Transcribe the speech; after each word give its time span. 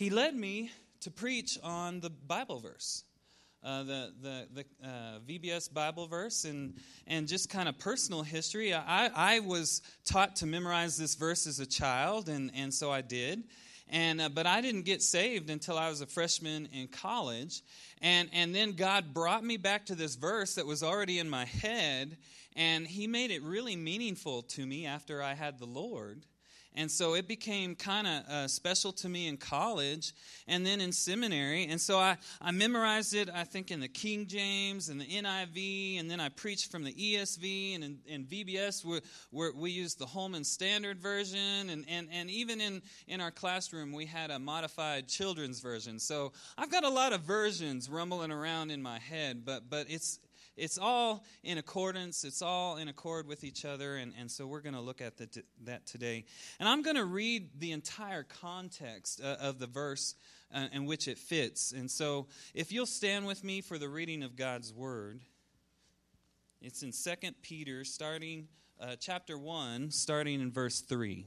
he 0.00 0.08
led 0.08 0.34
me 0.34 0.70
to 1.02 1.10
preach 1.10 1.58
on 1.62 2.00
the 2.00 2.08
Bible 2.08 2.58
verse. 2.58 3.04
Uh, 3.62 3.82
the 3.82 4.12
the, 4.22 4.48
the 4.54 4.88
uh, 4.88 5.18
VBS 5.28 5.70
Bible 5.70 6.06
verse 6.06 6.46
and 6.46 6.72
and 7.06 7.28
just 7.28 7.50
kind 7.50 7.68
of 7.68 7.78
personal 7.78 8.22
history. 8.22 8.72
I, 8.72 9.10
I 9.14 9.40
was 9.40 9.82
taught 10.06 10.36
to 10.36 10.46
memorize 10.46 10.96
this 10.96 11.16
verse 11.16 11.46
as 11.46 11.60
a 11.60 11.66
child, 11.66 12.30
and, 12.30 12.50
and 12.54 12.72
so 12.72 12.90
I 12.90 13.02
did. 13.02 13.44
And, 13.90 14.22
uh, 14.22 14.30
but 14.30 14.46
I 14.46 14.62
didn't 14.62 14.86
get 14.86 15.02
saved 15.02 15.50
until 15.50 15.76
I 15.76 15.90
was 15.90 16.00
a 16.00 16.06
freshman 16.06 16.70
in 16.72 16.88
college. 16.88 17.60
And, 18.00 18.30
and 18.32 18.54
then 18.54 18.72
God 18.72 19.12
brought 19.12 19.44
me 19.44 19.58
back 19.58 19.86
to 19.86 19.94
this 19.94 20.14
verse 20.14 20.54
that 20.54 20.64
was 20.64 20.82
already 20.82 21.18
in 21.18 21.28
my 21.28 21.44
head, 21.44 22.16
and 22.56 22.86
He 22.86 23.06
made 23.06 23.30
it 23.30 23.42
really 23.42 23.76
meaningful 23.76 24.42
to 24.42 24.64
me 24.64 24.86
after 24.86 25.22
I 25.22 25.34
had 25.34 25.58
the 25.58 25.66
Lord. 25.66 26.24
And 26.76 26.90
so 26.90 27.14
it 27.14 27.26
became 27.26 27.74
kind 27.74 28.06
of 28.06 28.24
uh, 28.28 28.48
special 28.48 28.92
to 28.92 29.08
me 29.08 29.26
in 29.26 29.36
college 29.36 30.12
and 30.46 30.64
then 30.64 30.80
in 30.80 30.92
seminary. 30.92 31.66
And 31.66 31.80
so 31.80 31.98
I, 31.98 32.16
I 32.40 32.52
memorized 32.52 33.14
it, 33.14 33.28
I 33.28 33.42
think, 33.42 33.72
in 33.72 33.80
the 33.80 33.88
King 33.88 34.26
James 34.26 34.88
and 34.88 35.00
the 35.00 35.06
NIV. 35.06 35.98
And 35.98 36.08
then 36.08 36.20
I 36.20 36.28
preached 36.28 36.70
from 36.70 36.84
the 36.84 36.92
ESV. 36.92 37.74
And 37.74 37.84
in, 37.84 37.98
in 38.06 38.24
VBS, 38.24 38.84
we 38.84 39.00
we 39.56 39.70
used 39.70 39.98
the 39.98 40.06
Holman 40.06 40.44
Standard 40.44 41.00
Version. 41.00 41.70
And, 41.70 41.84
and, 41.88 42.08
and 42.12 42.30
even 42.30 42.60
in, 42.60 42.82
in 43.08 43.20
our 43.20 43.32
classroom, 43.32 43.92
we 43.92 44.06
had 44.06 44.30
a 44.30 44.38
modified 44.38 45.08
children's 45.08 45.60
version. 45.60 45.98
So 45.98 46.32
I've 46.56 46.70
got 46.70 46.84
a 46.84 46.88
lot 46.88 47.12
of 47.12 47.22
versions 47.22 47.90
rumbling 47.90 48.30
around 48.30 48.70
in 48.70 48.80
my 48.80 48.98
head, 48.98 49.44
but, 49.44 49.68
but 49.68 49.86
it's, 49.88 50.20
it's 50.60 50.78
all 50.78 51.24
in 51.42 51.58
accordance, 51.58 52.24
it's 52.24 52.42
all 52.42 52.76
in 52.76 52.88
accord 52.88 53.26
with 53.26 53.44
each 53.44 53.64
other, 53.64 53.96
and, 53.96 54.12
and 54.18 54.30
so 54.30 54.46
we're 54.46 54.60
going 54.60 54.74
to 54.74 54.80
look 54.80 55.00
at 55.00 55.16
the, 55.16 55.28
that 55.64 55.86
today. 55.86 56.24
And 56.58 56.68
I'm 56.68 56.82
going 56.82 56.96
to 56.96 57.04
read 57.04 57.48
the 57.58 57.72
entire 57.72 58.22
context 58.24 59.20
uh, 59.22 59.36
of 59.40 59.58
the 59.58 59.66
verse 59.66 60.14
uh, 60.54 60.66
in 60.72 60.84
which 60.84 61.08
it 61.08 61.18
fits. 61.18 61.72
And 61.72 61.90
so 61.90 62.26
if 62.54 62.72
you'll 62.72 62.86
stand 62.86 63.26
with 63.26 63.42
me 63.42 63.62
for 63.62 63.78
the 63.78 63.88
reading 63.88 64.22
of 64.22 64.36
God's 64.36 64.72
word, 64.72 65.20
it's 66.60 66.82
in 66.82 66.92
2 66.92 67.32
Peter, 67.40 67.84
starting 67.84 68.46
uh, 68.78 68.96
chapter 69.00 69.38
1, 69.38 69.90
starting 69.90 70.40
in 70.40 70.52
verse 70.52 70.80
3. 70.80 71.26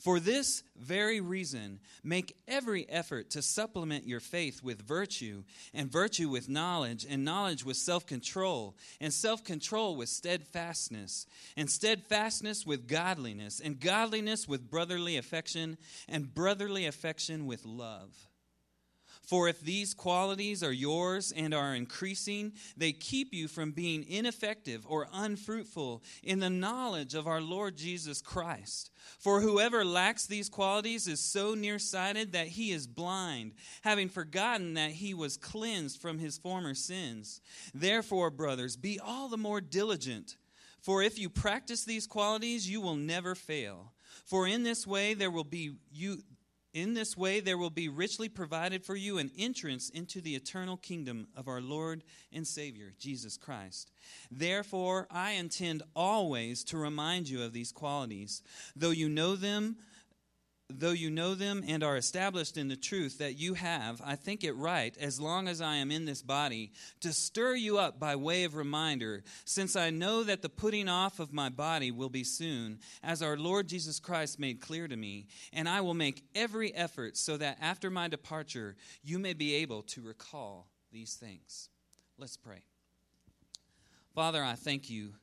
For 0.00 0.18
this 0.18 0.62
very 0.78 1.20
reason, 1.20 1.78
make 2.02 2.34
every 2.48 2.88
effort 2.88 3.30
to 3.30 3.42
supplement 3.42 4.06
your 4.06 4.20
faith 4.20 4.62
with 4.62 4.80
virtue, 4.80 5.44
and 5.74 5.92
virtue 5.92 6.30
with 6.30 6.48
knowledge, 6.48 7.06
and 7.08 7.22
knowledge 7.22 7.66
with 7.66 7.76
self 7.76 8.06
control, 8.06 8.76
and 8.98 9.12
self 9.12 9.44
control 9.44 9.96
with 9.96 10.08
steadfastness, 10.08 11.26
and 11.54 11.70
steadfastness 11.70 12.64
with 12.64 12.88
godliness, 12.88 13.60
and 13.60 13.78
godliness 13.78 14.48
with 14.48 14.70
brotherly 14.70 15.18
affection, 15.18 15.76
and 16.08 16.34
brotherly 16.34 16.86
affection 16.86 17.44
with 17.46 17.66
love. 17.66 18.29
For 19.30 19.46
if 19.46 19.60
these 19.60 19.94
qualities 19.94 20.60
are 20.64 20.72
yours 20.72 21.30
and 21.30 21.54
are 21.54 21.72
increasing, 21.72 22.52
they 22.76 22.90
keep 22.90 23.32
you 23.32 23.46
from 23.46 23.70
being 23.70 24.04
ineffective 24.08 24.84
or 24.88 25.06
unfruitful 25.12 26.02
in 26.24 26.40
the 26.40 26.50
knowledge 26.50 27.14
of 27.14 27.28
our 27.28 27.40
Lord 27.40 27.76
Jesus 27.76 28.20
Christ. 28.20 28.90
For 29.20 29.40
whoever 29.40 29.84
lacks 29.84 30.26
these 30.26 30.48
qualities 30.48 31.06
is 31.06 31.20
so 31.20 31.54
nearsighted 31.54 32.32
that 32.32 32.48
he 32.48 32.72
is 32.72 32.88
blind, 32.88 33.52
having 33.82 34.08
forgotten 34.08 34.74
that 34.74 34.90
he 34.90 35.14
was 35.14 35.36
cleansed 35.36 36.02
from 36.02 36.18
his 36.18 36.36
former 36.36 36.74
sins. 36.74 37.40
Therefore, 37.72 38.30
brothers, 38.30 38.76
be 38.76 38.98
all 38.98 39.28
the 39.28 39.36
more 39.36 39.60
diligent. 39.60 40.38
For 40.80 41.04
if 41.04 41.20
you 41.20 41.30
practice 41.30 41.84
these 41.84 42.08
qualities, 42.08 42.68
you 42.68 42.80
will 42.80 42.96
never 42.96 43.36
fail. 43.36 43.92
For 44.24 44.48
in 44.48 44.64
this 44.64 44.88
way 44.88 45.14
there 45.14 45.30
will 45.30 45.44
be 45.44 45.76
you 45.92 46.24
in 46.72 46.94
this 46.94 47.16
way, 47.16 47.40
there 47.40 47.58
will 47.58 47.70
be 47.70 47.88
richly 47.88 48.28
provided 48.28 48.84
for 48.84 48.94
you 48.94 49.18
an 49.18 49.30
entrance 49.36 49.90
into 49.90 50.20
the 50.20 50.34
eternal 50.34 50.76
kingdom 50.76 51.28
of 51.36 51.48
our 51.48 51.60
Lord 51.60 52.04
and 52.32 52.46
Savior, 52.46 52.92
Jesus 52.98 53.36
Christ. 53.36 53.90
Therefore, 54.30 55.08
I 55.10 55.32
intend 55.32 55.82
always 55.96 56.62
to 56.64 56.78
remind 56.78 57.28
you 57.28 57.42
of 57.42 57.52
these 57.52 57.72
qualities, 57.72 58.42
though 58.76 58.90
you 58.90 59.08
know 59.08 59.36
them 59.36 59.76
though 60.78 60.90
you 60.90 61.10
know 61.10 61.34
them 61.34 61.64
and 61.66 61.82
are 61.82 61.96
established 61.96 62.56
in 62.56 62.68
the 62.68 62.76
truth 62.76 63.18
that 63.18 63.38
you 63.38 63.54
have, 63.54 64.00
I 64.04 64.16
think 64.16 64.44
it 64.44 64.52
right, 64.52 64.96
as 64.98 65.20
long 65.20 65.48
as 65.48 65.60
I 65.60 65.76
am 65.76 65.90
in 65.90 66.04
this 66.04 66.22
body, 66.22 66.72
to 67.00 67.12
stir 67.12 67.54
you 67.54 67.78
up 67.78 67.98
by 67.98 68.16
way 68.16 68.44
of 68.44 68.54
reminder, 68.54 69.24
since 69.44 69.76
I 69.76 69.90
know 69.90 70.22
that 70.24 70.42
the 70.42 70.48
putting 70.48 70.88
off 70.88 71.18
of 71.18 71.32
my 71.32 71.48
body 71.48 71.90
will 71.90 72.08
be 72.08 72.24
soon, 72.24 72.78
as 73.02 73.22
our 73.22 73.36
Lord 73.36 73.68
Jesus 73.68 74.00
Christ 74.00 74.38
made 74.38 74.60
clear 74.60 74.86
to 74.88 74.96
me, 74.96 75.26
and 75.52 75.68
I 75.68 75.80
will 75.80 75.94
make 75.94 76.22
every 76.34 76.74
effort 76.74 77.16
so 77.16 77.36
that 77.36 77.58
after 77.60 77.90
my 77.90 78.08
departure 78.08 78.76
you 79.02 79.18
may 79.18 79.32
be 79.32 79.54
able 79.56 79.82
to 79.82 80.02
recall 80.02 80.68
these 80.92 81.14
things. 81.14 81.68
Let's 82.18 82.36
pray. 82.36 82.62
Father, 84.14 84.42
I 84.42 84.54
thank 84.54 84.90
you 84.90 85.14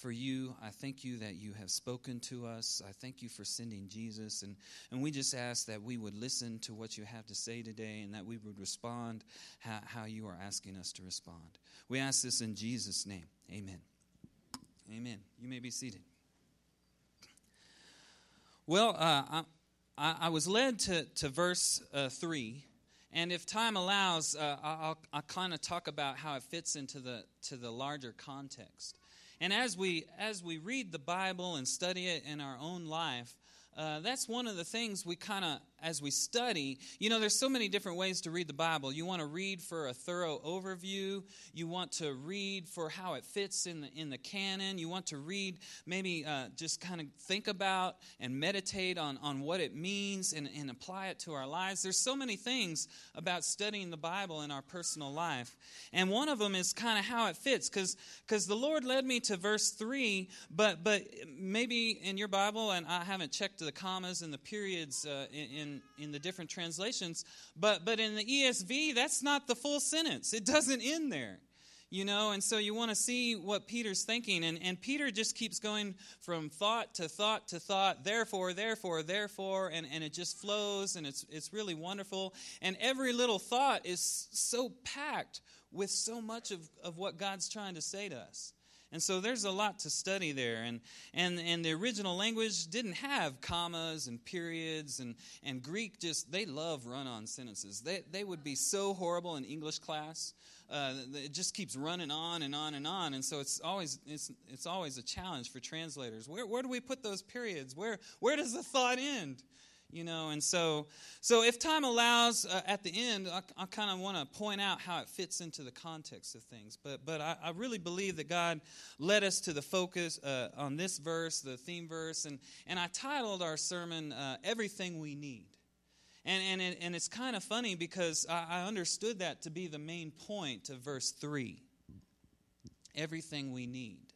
for 0.00 0.10
you. 0.10 0.54
I 0.62 0.70
thank 0.70 1.04
you 1.04 1.18
that 1.18 1.34
you 1.34 1.52
have 1.52 1.70
spoken 1.70 2.20
to 2.20 2.46
us. 2.46 2.80
I 2.88 2.92
thank 2.92 3.22
you 3.22 3.28
for 3.28 3.44
sending 3.44 3.86
Jesus. 3.88 4.42
And, 4.42 4.56
and 4.90 5.02
we 5.02 5.10
just 5.10 5.34
ask 5.34 5.66
that 5.66 5.82
we 5.82 5.98
would 5.98 6.14
listen 6.14 6.58
to 6.60 6.72
what 6.72 6.96
you 6.96 7.04
have 7.04 7.26
to 7.26 7.34
say 7.34 7.62
today 7.62 8.00
and 8.02 8.14
that 8.14 8.24
we 8.24 8.38
would 8.38 8.58
respond 8.58 9.24
how, 9.58 9.80
how 9.84 10.04
you 10.06 10.26
are 10.26 10.38
asking 10.42 10.76
us 10.76 10.92
to 10.92 11.02
respond. 11.02 11.58
We 11.88 11.98
ask 11.98 12.22
this 12.22 12.40
in 12.40 12.54
Jesus' 12.54 13.06
name. 13.06 13.26
Amen. 13.52 13.80
Amen. 14.90 15.18
You 15.38 15.48
may 15.48 15.58
be 15.58 15.70
seated. 15.70 16.00
Well, 18.66 18.96
uh, 18.98 19.42
I, 19.98 20.16
I, 20.20 20.28
was 20.28 20.46
led 20.48 20.78
to, 20.80 21.04
to 21.16 21.28
verse 21.28 21.82
uh, 21.92 22.08
3. 22.08 22.64
And 23.12 23.32
if 23.32 23.44
time 23.44 23.76
allows, 23.76 24.36
uh, 24.36 24.56
I'll, 24.62 24.98
I'll 25.12 25.22
kind 25.22 25.52
of 25.52 25.60
talk 25.60 25.88
about 25.88 26.16
how 26.16 26.36
it 26.36 26.44
fits 26.44 26.76
into 26.76 27.00
the, 27.00 27.24
to 27.48 27.56
the 27.56 27.70
larger 27.70 28.14
context. 28.16 28.99
And 29.40 29.52
as 29.52 29.76
we 29.76 30.04
as 30.18 30.44
we 30.44 30.58
read 30.58 30.92
the 30.92 30.98
Bible 30.98 31.56
and 31.56 31.66
study 31.66 32.06
it 32.06 32.24
in 32.30 32.40
our 32.40 32.58
own 32.60 32.86
life, 32.86 33.36
uh, 33.76 34.00
that's 34.00 34.28
one 34.28 34.46
of 34.46 34.56
the 34.56 34.64
things 34.64 35.06
we 35.06 35.16
kind 35.16 35.44
of 35.44 35.60
as 35.82 36.02
we 36.02 36.10
study, 36.10 36.78
you 36.98 37.08
know, 37.10 37.20
there's 37.20 37.38
so 37.38 37.48
many 37.48 37.68
different 37.68 37.98
ways 37.98 38.20
to 38.22 38.30
read 38.30 38.46
the 38.46 38.52
Bible. 38.52 38.92
You 38.92 39.06
want 39.06 39.20
to 39.20 39.26
read 39.26 39.60
for 39.60 39.88
a 39.88 39.92
thorough 39.92 40.40
overview. 40.44 41.22
You 41.54 41.68
want 41.68 41.92
to 41.92 42.14
read 42.14 42.68
for 42.68 42.88
how 42.88 43.14
it 43.14 43.24
fits 43.24 43.66
in 43.66 43.80
the 43.80 43.88
in 43.94 44.10
the 44.10 44.18
canon. 44.18 44.78
You 44.78 44.88
want 44.88 45.06
to 45.06 45.18
read 45.18 45.58
maybe 45.86 46.24
uh, 46.24 46.48
just 46.56 46.80
kind 46.80 47.00
of 47.00 47.06
think 47.20 47.48
about 47.48 47.96
and 48.18 48.38
meditate 48.38 48.98
on 48.98 49.18
on 49.22 49.40
what 49.40 49.60
it 49.60 49.74
means 49.74 50.32
and, 50.32 50.48
and 50.56 50.70
apply 50.70 51.08
it 51.08 51.18
to 51.20 51.32
our 51.32 51.46
lives. 51.46 51.82
There's 51.82 51.96
so 51.96 52.16
many 52.16 52.36
things 52.36 52.88
about 53.14 53.44
studying 53.44 53.90
the 53.90 53.96
Bible 53.96 54.42
in 54.42 54.50
our 54.50 54.62
personal 54.62 55.12
life, 55.12 55.56
and 55.92 56.10
one 56.10 56.28
of 56.28 56.38
them 56.38 56.54
is 56.54 56.72
kind 56.72 56.98
of 56.98 57.04
how 57.04 57.28
it 57.28 57.36
fits, 57.36 57.68
because 57.68 58.46
the 58.46 58.54
Lord 58.54 58.84
led 58.84 59.04
me 59.04 59.20
to 59.20 59.36
verse 59.36 59.70
three, 59.70 60.28
but 60.50 60.84
but 60.84 61.02
maybe 61.38 61.90
in 62.02 62.18
your 62.18 62.28
Bible, 62.28 62.72
and 62.72 62.86
I 62.86 63.04
haven't 63.04 63.32
checked 63.32 63.58
the 63.60 63.72
commas 63.72 64.22
and 64.22 64.32
the 64.32 64.38
periods 64.38 65.06
uh, 65.06 65.26
in 65.32 65.50
in, 65.50 65.69
in 65.98 66.12
the 66.12 66.18
different 66.18 66.50
translations. 66.50 67.24
But, 67.56 67.84
but 67.84 68.00
in 68.00 68.16
the 68.16 68.24
ESV, 68.24 68.94
that's 68.94 69.22
not 69.22 69.46
the 69.46 69.54
full 69.54 69.80
sentence, 69.80 70.32
it 70.32 70.44
doesn't 70.44 70.82
end 70.82 71.12
there. 71.12 71.38
You 71.92 72.04
know, 72.04 72.30
and 72.30 72.42
so 72.42 72.58
you 72.58 72.72
want 72.72 72.92
to 72.92 72.94
see 72.94 73.34
what 73.34 73.66
Peter's 73.66 74.04
thinking. 74.04 74.44
And, 74.44 74.62
and 74.62 74.80
Peter 74.80 75.10
just 75.10 75.34
keeps 75.34 75.58
going 75.58 75.96
from 76.20 76.48
thought 76.48 76.94
to 76.94 77.08
thought 77.08 77.48
to 77.48 77.58
thought, 77.58 78.04
therefore, 78.04 78.52
therefore, 78.52 79.02
therefore, 79.02 79.72
and, 79.74 79.84
and 79.92 80.04
it 80.04 80.12
just 80.12 80.38
flows 80.40 80.94
and 80.94 81.04
it's, 81.04 81.26
it's 81.30 81.52
really 81.52 81.74
wonderful. 81.74 82.32
And 82.62 82.76
every 82.80 83.12
little 83.12 83.40
thought 83.40 83.84
is 83.84 84.28
so 84.30 84.70
packed 84.84 85.40
with 85.72 85.90
so 85.90 86.20
much 86.20 86.52
of, 86.52 86.60
of 86.84 86.96
what 86.96 87.18
God's 87.18 87.48
trying 87.48 87.74
to 87.74 87.82
say 87.82 88.08
to 88.08 88.16
us. 88.16 88.52
And 88.92 89.02
so 89.02 89.20
there's 89.20 89.44
a 89.44 89.50
lot 89.50 89.78
to 89.80 89.90
study 89.90 90.32
there. 90.32 90.62
And, 90.62 90.80
and, 91.14 91.38
and 91.38 91.64
the 91.64 91.72
original 91.72 92.16
language 92.16 92.66
didn't 92.66 92.94
have 92.94 93.40
commas 93.40 94.08
and 94.08 94.24
periods. 94.24 94.98
And, 94.98 95.14
and 95.44 95.62
Greek 95.62 96.00
just, 96.00 96.32
they 96.32 96.44
love 96.44 96.86
run 96.86 97.06
on 97.06 97.26
sentences. 97.26 97.80
They, 97.80 98.02
they 98.10 98.24
would 98.24 98.42
be 98.42 98.56
so 98.56 98.92
horrible 98.94 99.36
in 99.36 99.44
English 99.44 99.78
class. 99.78 100.34
Uh, 100.68 100.94
it 101.14 101.32
just 101.32 101.54
keeps 101.54 101.76
running 101.76 102.10
on 102.10 102.42
and 102.42 102.54
on 102.54 102.74
and 102.74 102.86
on. 102.86 103.14
And 103.14 103.24
so 103.24 103.38
it's 103.40 103.60
always, 103.60 104.00
it's, 104.06 104.32
it's 104.48 104.66
always 104.66 104.98
a 104.98 105.02
challenge 105.02 105.52
for 105.52 105.60
translators. 105.60 106.28
Where, 106.28 106.46
where 106.46 106.62
do 106.62 106.68
we 106.68 106.80
put 106.80 107.02
those 107.02 107.22
periods? 107.22 107.76
Where, 107.76 107.98
where 108.18 108.36
does 108.36 108.52
the 108.52 108.62
thought 108.62 108.98
end? 108.98 109.42
You 109.92 110.04
know 110.04 110.30
and 110.30 110.42
so 110.42 110.86
so 111.20 111.42
if 111.42 111.58
time 111.58 111.84
allows 111.84 112.46
uh, 112.46 112.60
at 112.66 112.82
the 112.82 112.92
end 112.94 113.28
i, 113.28 113.40
I 113.56 113.66
kind 113.66 113.90
of 113.90 113.98
want 113.98 114.16
to 114.16 114.38
point 114.38 114.60
out 114.60 114.80
how 114.80 115.00
it 115.00 115.08
fits 115.08 115.40
into 115.40 115.62
the 115.62 115.70
context 115.70 116.34
of 116.34 116.42
things 116.44 116.76
but 116.82 117.04
but 117.04 117.20
i, 117.20 117.36
I 117.42 117.50
really 117.50 117.78
believe 117.78 118.16
that 118.16 118.28
god 118.28 118.60
led 118.98 119.24
us 119.24 119.40
to 119.42 119.52
the 119.52 119.62
focus 119.62 120.18
uh, 120.22 120.48
on 120.56 120.76
this 120.76 120.98
verse 120.98 121.40
the 121.40 121.56
theme 121.56 121.88
verse 121.88 122.24
and 122.24 122.38
and 122.66 122.78
i 122.78 122.88
titled 122.92 123.42
our 123.42 123.56
sermon 123.56 124.12
uh, 124.12 124.36
everything 124.44 124.98
we 124.98 125.14
need. 125.14 125.46
And 126.24 126.42
and, 126.42 126.60
it, 126.60 126.78
and 126.82 126.94
it's 126.94 127.08
kind 127.08 127.34
of 127.34 127.42
funny 127.42 127.74
because 127.74 128.26
I, 128.28 128.46
I 128.50 128.66
understood 128.66 129.20
that 129.20 129.42
to 129.42 129.50
be 129.50 129.68
the 129.68 129.78
main 129.78 130.10
point 130.10 130.68
of 130.68 130.78
verse 130.78 131.12
3 131.12 131.62
everything 132.96 133.52
we 133.52 133.66
need 133.66 134.09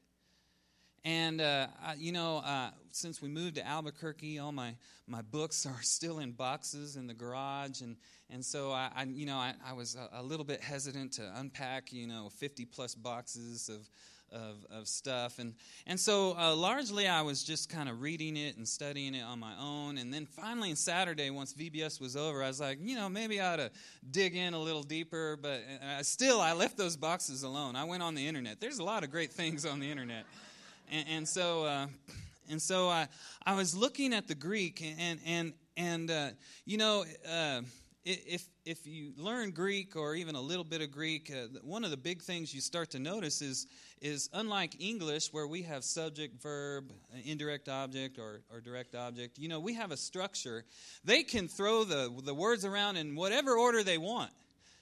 and, 1.04 1.42
uh, 1.42 1.66
I, 1.82 1.94
you 1.94 2.12
know, 2.12 2.38
uh, 2.38 2.70
since 2.90 3.20
we 3.20 3.28
moved 3.28 3.56
to 3.56 3.66
Albuquerque, 3.66 4.38
all 4.38 4.52
my, 4.52 4.74
my 5.06 5.20
books 5.20 5.66
are 5.66 5.82
still 5.82 6.18
in 6.18 6.32
boxes 6.32 6.96
in 6.96 7.06
the 7.06 7.14
garage. 7.14 7.82
And, 7.82 7.96
and 8.30 8.42
so, 8.44 8.72
I, 8.72 8.90
I 8.94 9.04
you 9.04 9.26
know, 9.26 9.36
I, 9.36 9.54
I 9.66 9.74
was 9.74 9.96
a, 9.96 10.20
a, 10.20 10.22
little 10.22 10.46
bit 10.46 10.62
hesitant 10.62 11.12
to 11.14 11.30
unpack, 11.36 11.92
you 11.92 12.06
know, 12.06 12.30
50 12.30 12.64
plus 12.64 12.94
boxes 12.94 13.68
of, 13.68 13.86
of, 14.32 14.64
of 14.70 14.88
stuff. 14.88 15.38
And, 15.38 15.54
and 15.86 16.00
so, 16.00 16.38
uh, 16.38 16.54
largely, 16.56 17.06
I 17.06 17.20
was 17.20 17.44
just 17.44 17.68
kind 17.68 17.90
of 17.90 18.00
reading 18.00 18.38
it 18.38 18.56
and 18.56 18.66
studying 18.66 19.14
it 19.14 19.24
on 19.24 19.38
my 19.38 19.52
own. 19.60 19.98
And 19.98 20.12
then 20.12 20.24
finally, 20.24 20.70
on 20.70 20.76
Saturday, 20.76 21.28
once 21.28 21.52
VBS 21.52 22.00
was 22.00 22.16
over, 22.16 22.42
I 22.42 22.48
was 22.48 22.60
like, 22.60 22.78
you 22.80 22.96
know, 22.96 23.10
maybe 23.10 23.42
I 23.42 23.52
ought 23.52 23.56
to 23.56 23.70
dig 24.10 24.36
in 24.36 24.54
a 24.54 24.58
little 24.58 24.82
deeper. 24.82 25.36
But 25.36 25.60
uh, 25.86 26.02
still, 26.02 26.40
I 26.40 26.54
left 26.54 26.78
those 26.78 26.96
boxes 26.96 27.42
alone. 27.42 27.76
I 27.76 27.84
went 27.84 28.02
on 28.02 28.14
the 28.14 28.26
internet. 28.26 28.58
There's 28.58 28.78
a 28.78 28.84
lot 28.84 29.04
of 29.04 29.10
great 29.10 29.32
things 29.34 29.66
on 29.66 29.80
the 29.80 29.90
internet. 29.90 30.24
And, 30.90 31.08
and 31.08 31.28
so, 31.28 31.64
uh, 31.64 31.86
and 32.50 32.60
so 32.60 32.88
I, 32.88 33.08
I 33.44 33.54
was 33.54 33.74
looking 33.74 34.12
at 34.12 34.28
the 34.28 34.34
Greek, 34.34 34.82
and 34.98 35.20
and 35.26 35.52
and 35.76 36.10
uh, 36.10 36.28
you 36.64 36.76
know, 36.76 37.04
uh, 37.30 37.62
if 38.04 38.46
if 38.64 38.86
you 38.86 39.12
learn 39.16 39.50
Greek 39.50 39.96
or 39.96 40.14
even 40.14 40.34
a 40.34 40.40
little 40.40 40.64
bit 40.64 40.82
of 40.82 40.90
Greek, 40.90 41.32
uh, 41.34 41.58
one 41.62 41.84
of 41.84 41.90
the 41.90 41.96
big 41.96 42.22
things 42.22 42.54
you 42.54 42.60
start 42.60 42.90
to 42.90 42.98
notice 42.98 43.40
is 43.40 43.66
is 44.00 44.28
unlike 44.34 44.76
English, 44.80 45.32
where 45.32 45.46
we 45.46 45.62
have 45.62 45.84
subject, 45.84 46.42
verb, 46.42 46.92
indirect 47.24 47.68
object, 47.68 48.18
or, 48.18 48.42
or 48.52 48.60
direct 48.60 48.94
object. 48.94 49.38
You 49.38 49.48
know, 49.48 49.60
we 49.60 49.74
have 49.74 49.90
a 49.90 49.96
structure. 49.96 50.64
They 51.04 51.22
can 51.22 51.48
throw 51.48 51.84
the 51.84 52.12
the 52.24 52.34
words 52.34 52.64
around 52.64 52.96
in 52.96 53.14
whatever 53.14 53.56
order 53.56 53.82
they 53.82 53.98
want 53.98 54.30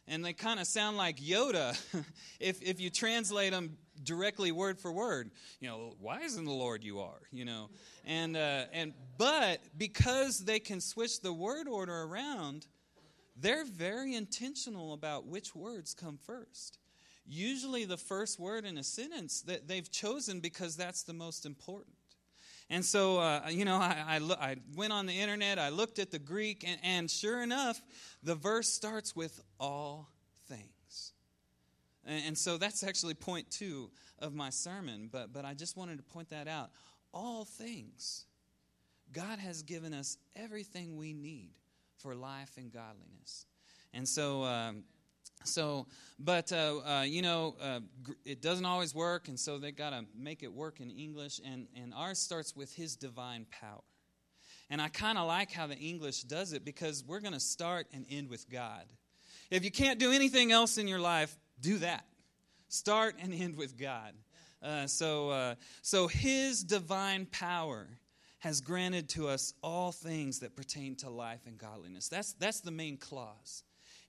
and 0.09 0.25
they 0.25 0.33
kind 0.33 0.59
of 0.59 0.67
sound 0.67 0.97
like 0.97 1.19
Yoda 1.19 1.79
if, 2.41 2.61
if 2.63 2.81
you 2.81 2.91
translate 2.91 3.53
them 3.53 3.77
directly 4.03 4.53
word 4.53 4.79
for 4.79 4.93
word. 4.93 5.31
You 5.61 5.69
know, 5.69 5.95
why 6.01 6.21
isn't 6.21 6.45
the 6.45 6.51
Lord 6.51 6.85
you 6.85 7.01
are? 7.01 7.21
You 7.31 7.45
know, 7.45 7.71
and 8.05 8.37
uh, 8.37 8.65
and 8.73 8.93
but 9.19 9.61
because 9.77 10.41
they 10.41 10.59
can 10.59 10.81
switch 10.81 11.21
the 11.21 11.33
word 11.33 11.69
order 11.69 12.03
around, 12.03 12.67
they're 13.37 13.65
very 13.65 14.15
intentional 14.15 14.93
about 14.93 15.27
which 15.27 15.55
words 15.55 15.95
come 15.95 16.19
first. 16.19 16.79
Usually, 17.25 17.85
the 17.85 17.97
first 17.97 18.39
word 18.39 18.65
in 18.65 18.79
a 18.79 18.85
sentence 18.85 19.43
that 19.43 19.69
they've 19.69 19.91
chosen 19.91 20.41
because 20.41 20.77
that's 20.77 21.05
the 21.05 21.13
most 21.13 21.47
important. 21.47 21.97
And 22.69 22.85
so, 22.85 23.19
uh, 23.19 23.43
you 23.51 23.65
know, 23.65 23.77
I, 23.77 24.05
I, 24.09 24.19
lo- 24.19 24.37
I, 24.41 24.57
went 24.75 24.93
on 24.93 25.07
the 25.07 25.21
internet, 25.21 25.59
I 25.59 25.69
looked 25.69 25.99
at 25.99 26.11
the 26.11 26.19
Greek, 26.19 26.65
and, 26.67 26.79
and 26.83 27.11
sure 27.11 27.43
enough, 27.43 27.81
the 28.23 28.35
verse 28.35 28.69
starts 28.69 29.15
with 29.15 29.43
all. 29.61 30.09
And, 32.07 32.37
so 32.37 32.59
that's 32.59 32.83
actually 32.83 33.15
point 33.15 33.51
two 33.51 33.91
of 34.19 34.35
my 34.35 34.51
sermon, 34.51 35.09
but, 35.11 35.33
but 35.33 35.45
I 35.45 35.55
just 35.55 35.77
wanted 35.77 35.99
to 35.99 36.03
point 36.03 36.31
that 36.31 36.49
out. 36.49 36.71
All 37.15 37.45
things. 37.45 38.27
God 39.13 39.39
has 39.39 39.63
given 39.63 39.95
us 39.95 40.17
everything 40.35 40.97
we 40.97 41.13
need 41.13 41.53
for 41.99 42.15
life 42.15 42.53
and 42.57 42.73
godliness. 42.73 43.47
And 43.93 44.09
so, 44.09 44.43
um, 44.45 44.85
so 45.45 45.87
but 46.19 46.53
uh, 46.53 46.79
uh, 46.79 47.03
you 47.03 47.23
know 47.23 47.57
uh, 47.61 47.81
it 48.25 48.43
doesn't 48.43 48.65
always 48.65 48.95
work 48.95 49.29
and 49.29 49.39
so 49.39 49.59
they 49.59 49.73
got 49.73 49.91
to 49.91 50.05
make 50.17 50.43
it 50.43 50.53
work 50.53 50.81
in 50.81 50.91
english 50.91 51.41
and, 51.45 51.67
and 51.77 51.93
ours 51.95 52.19
starts 52.19 52.55
with 52.55 52.73
his 52.75 52.97
divine 52.97 53.47
power 53.51 53.83
and 54.71 54.81
i 54.81 54.89
kind 54.89 55.19
of 55.19 55.27
like 55.27 55.51
how 55.51 55.67
the 55.67 55.77
english 55.77 56.23
does 56.23 56.53
it 56.53 56.65
because 56.65 57.03
we're 57.07 57.21
going 57.21 57.33
to 57.33 57.41
start 57.41 57.87
and 57.93 58.07
end 58.11 58.29
with 58.29 58.49
god 58.51 58.85
if 59.51 59.65
you 59.65 59.71
can't 59.71 59.99
do 59.99 60.13
anything 60.13 60.53
else 60.53 60.79
in 60.79 60.87
your 60.87 61.01
life 61.01 61.37
do 61.63 61.79
that 61.79 62.05
start 62.69 63.15
and 63.23 63.33
end 63.33 63.57
with 63.57 63.79
god 63.79 64.13
uh, 64.63 64.87
so 64.87 65.31
uh, 65.31 65.55
so 65.81 66.07
his 66.07 66.63
divine 66.63 67.27
power 67.27 67.89
has 68.39 68.61
granted 68.61 69.09
to 69.09 69.29
us 69.29 69.55
all 69.63 69.91
things 69.93 70.41
that 70.41 70.55
pertain 70.55 70.95
to 70.95 71.09
life 71.09 71.41
and 71.47 71.57
godliness 71.57 72.09
that's 72.09 72.35
that's 72.35 72.61
the 72.61 72.71
main 72.71 72.99
clause 72.99 73.63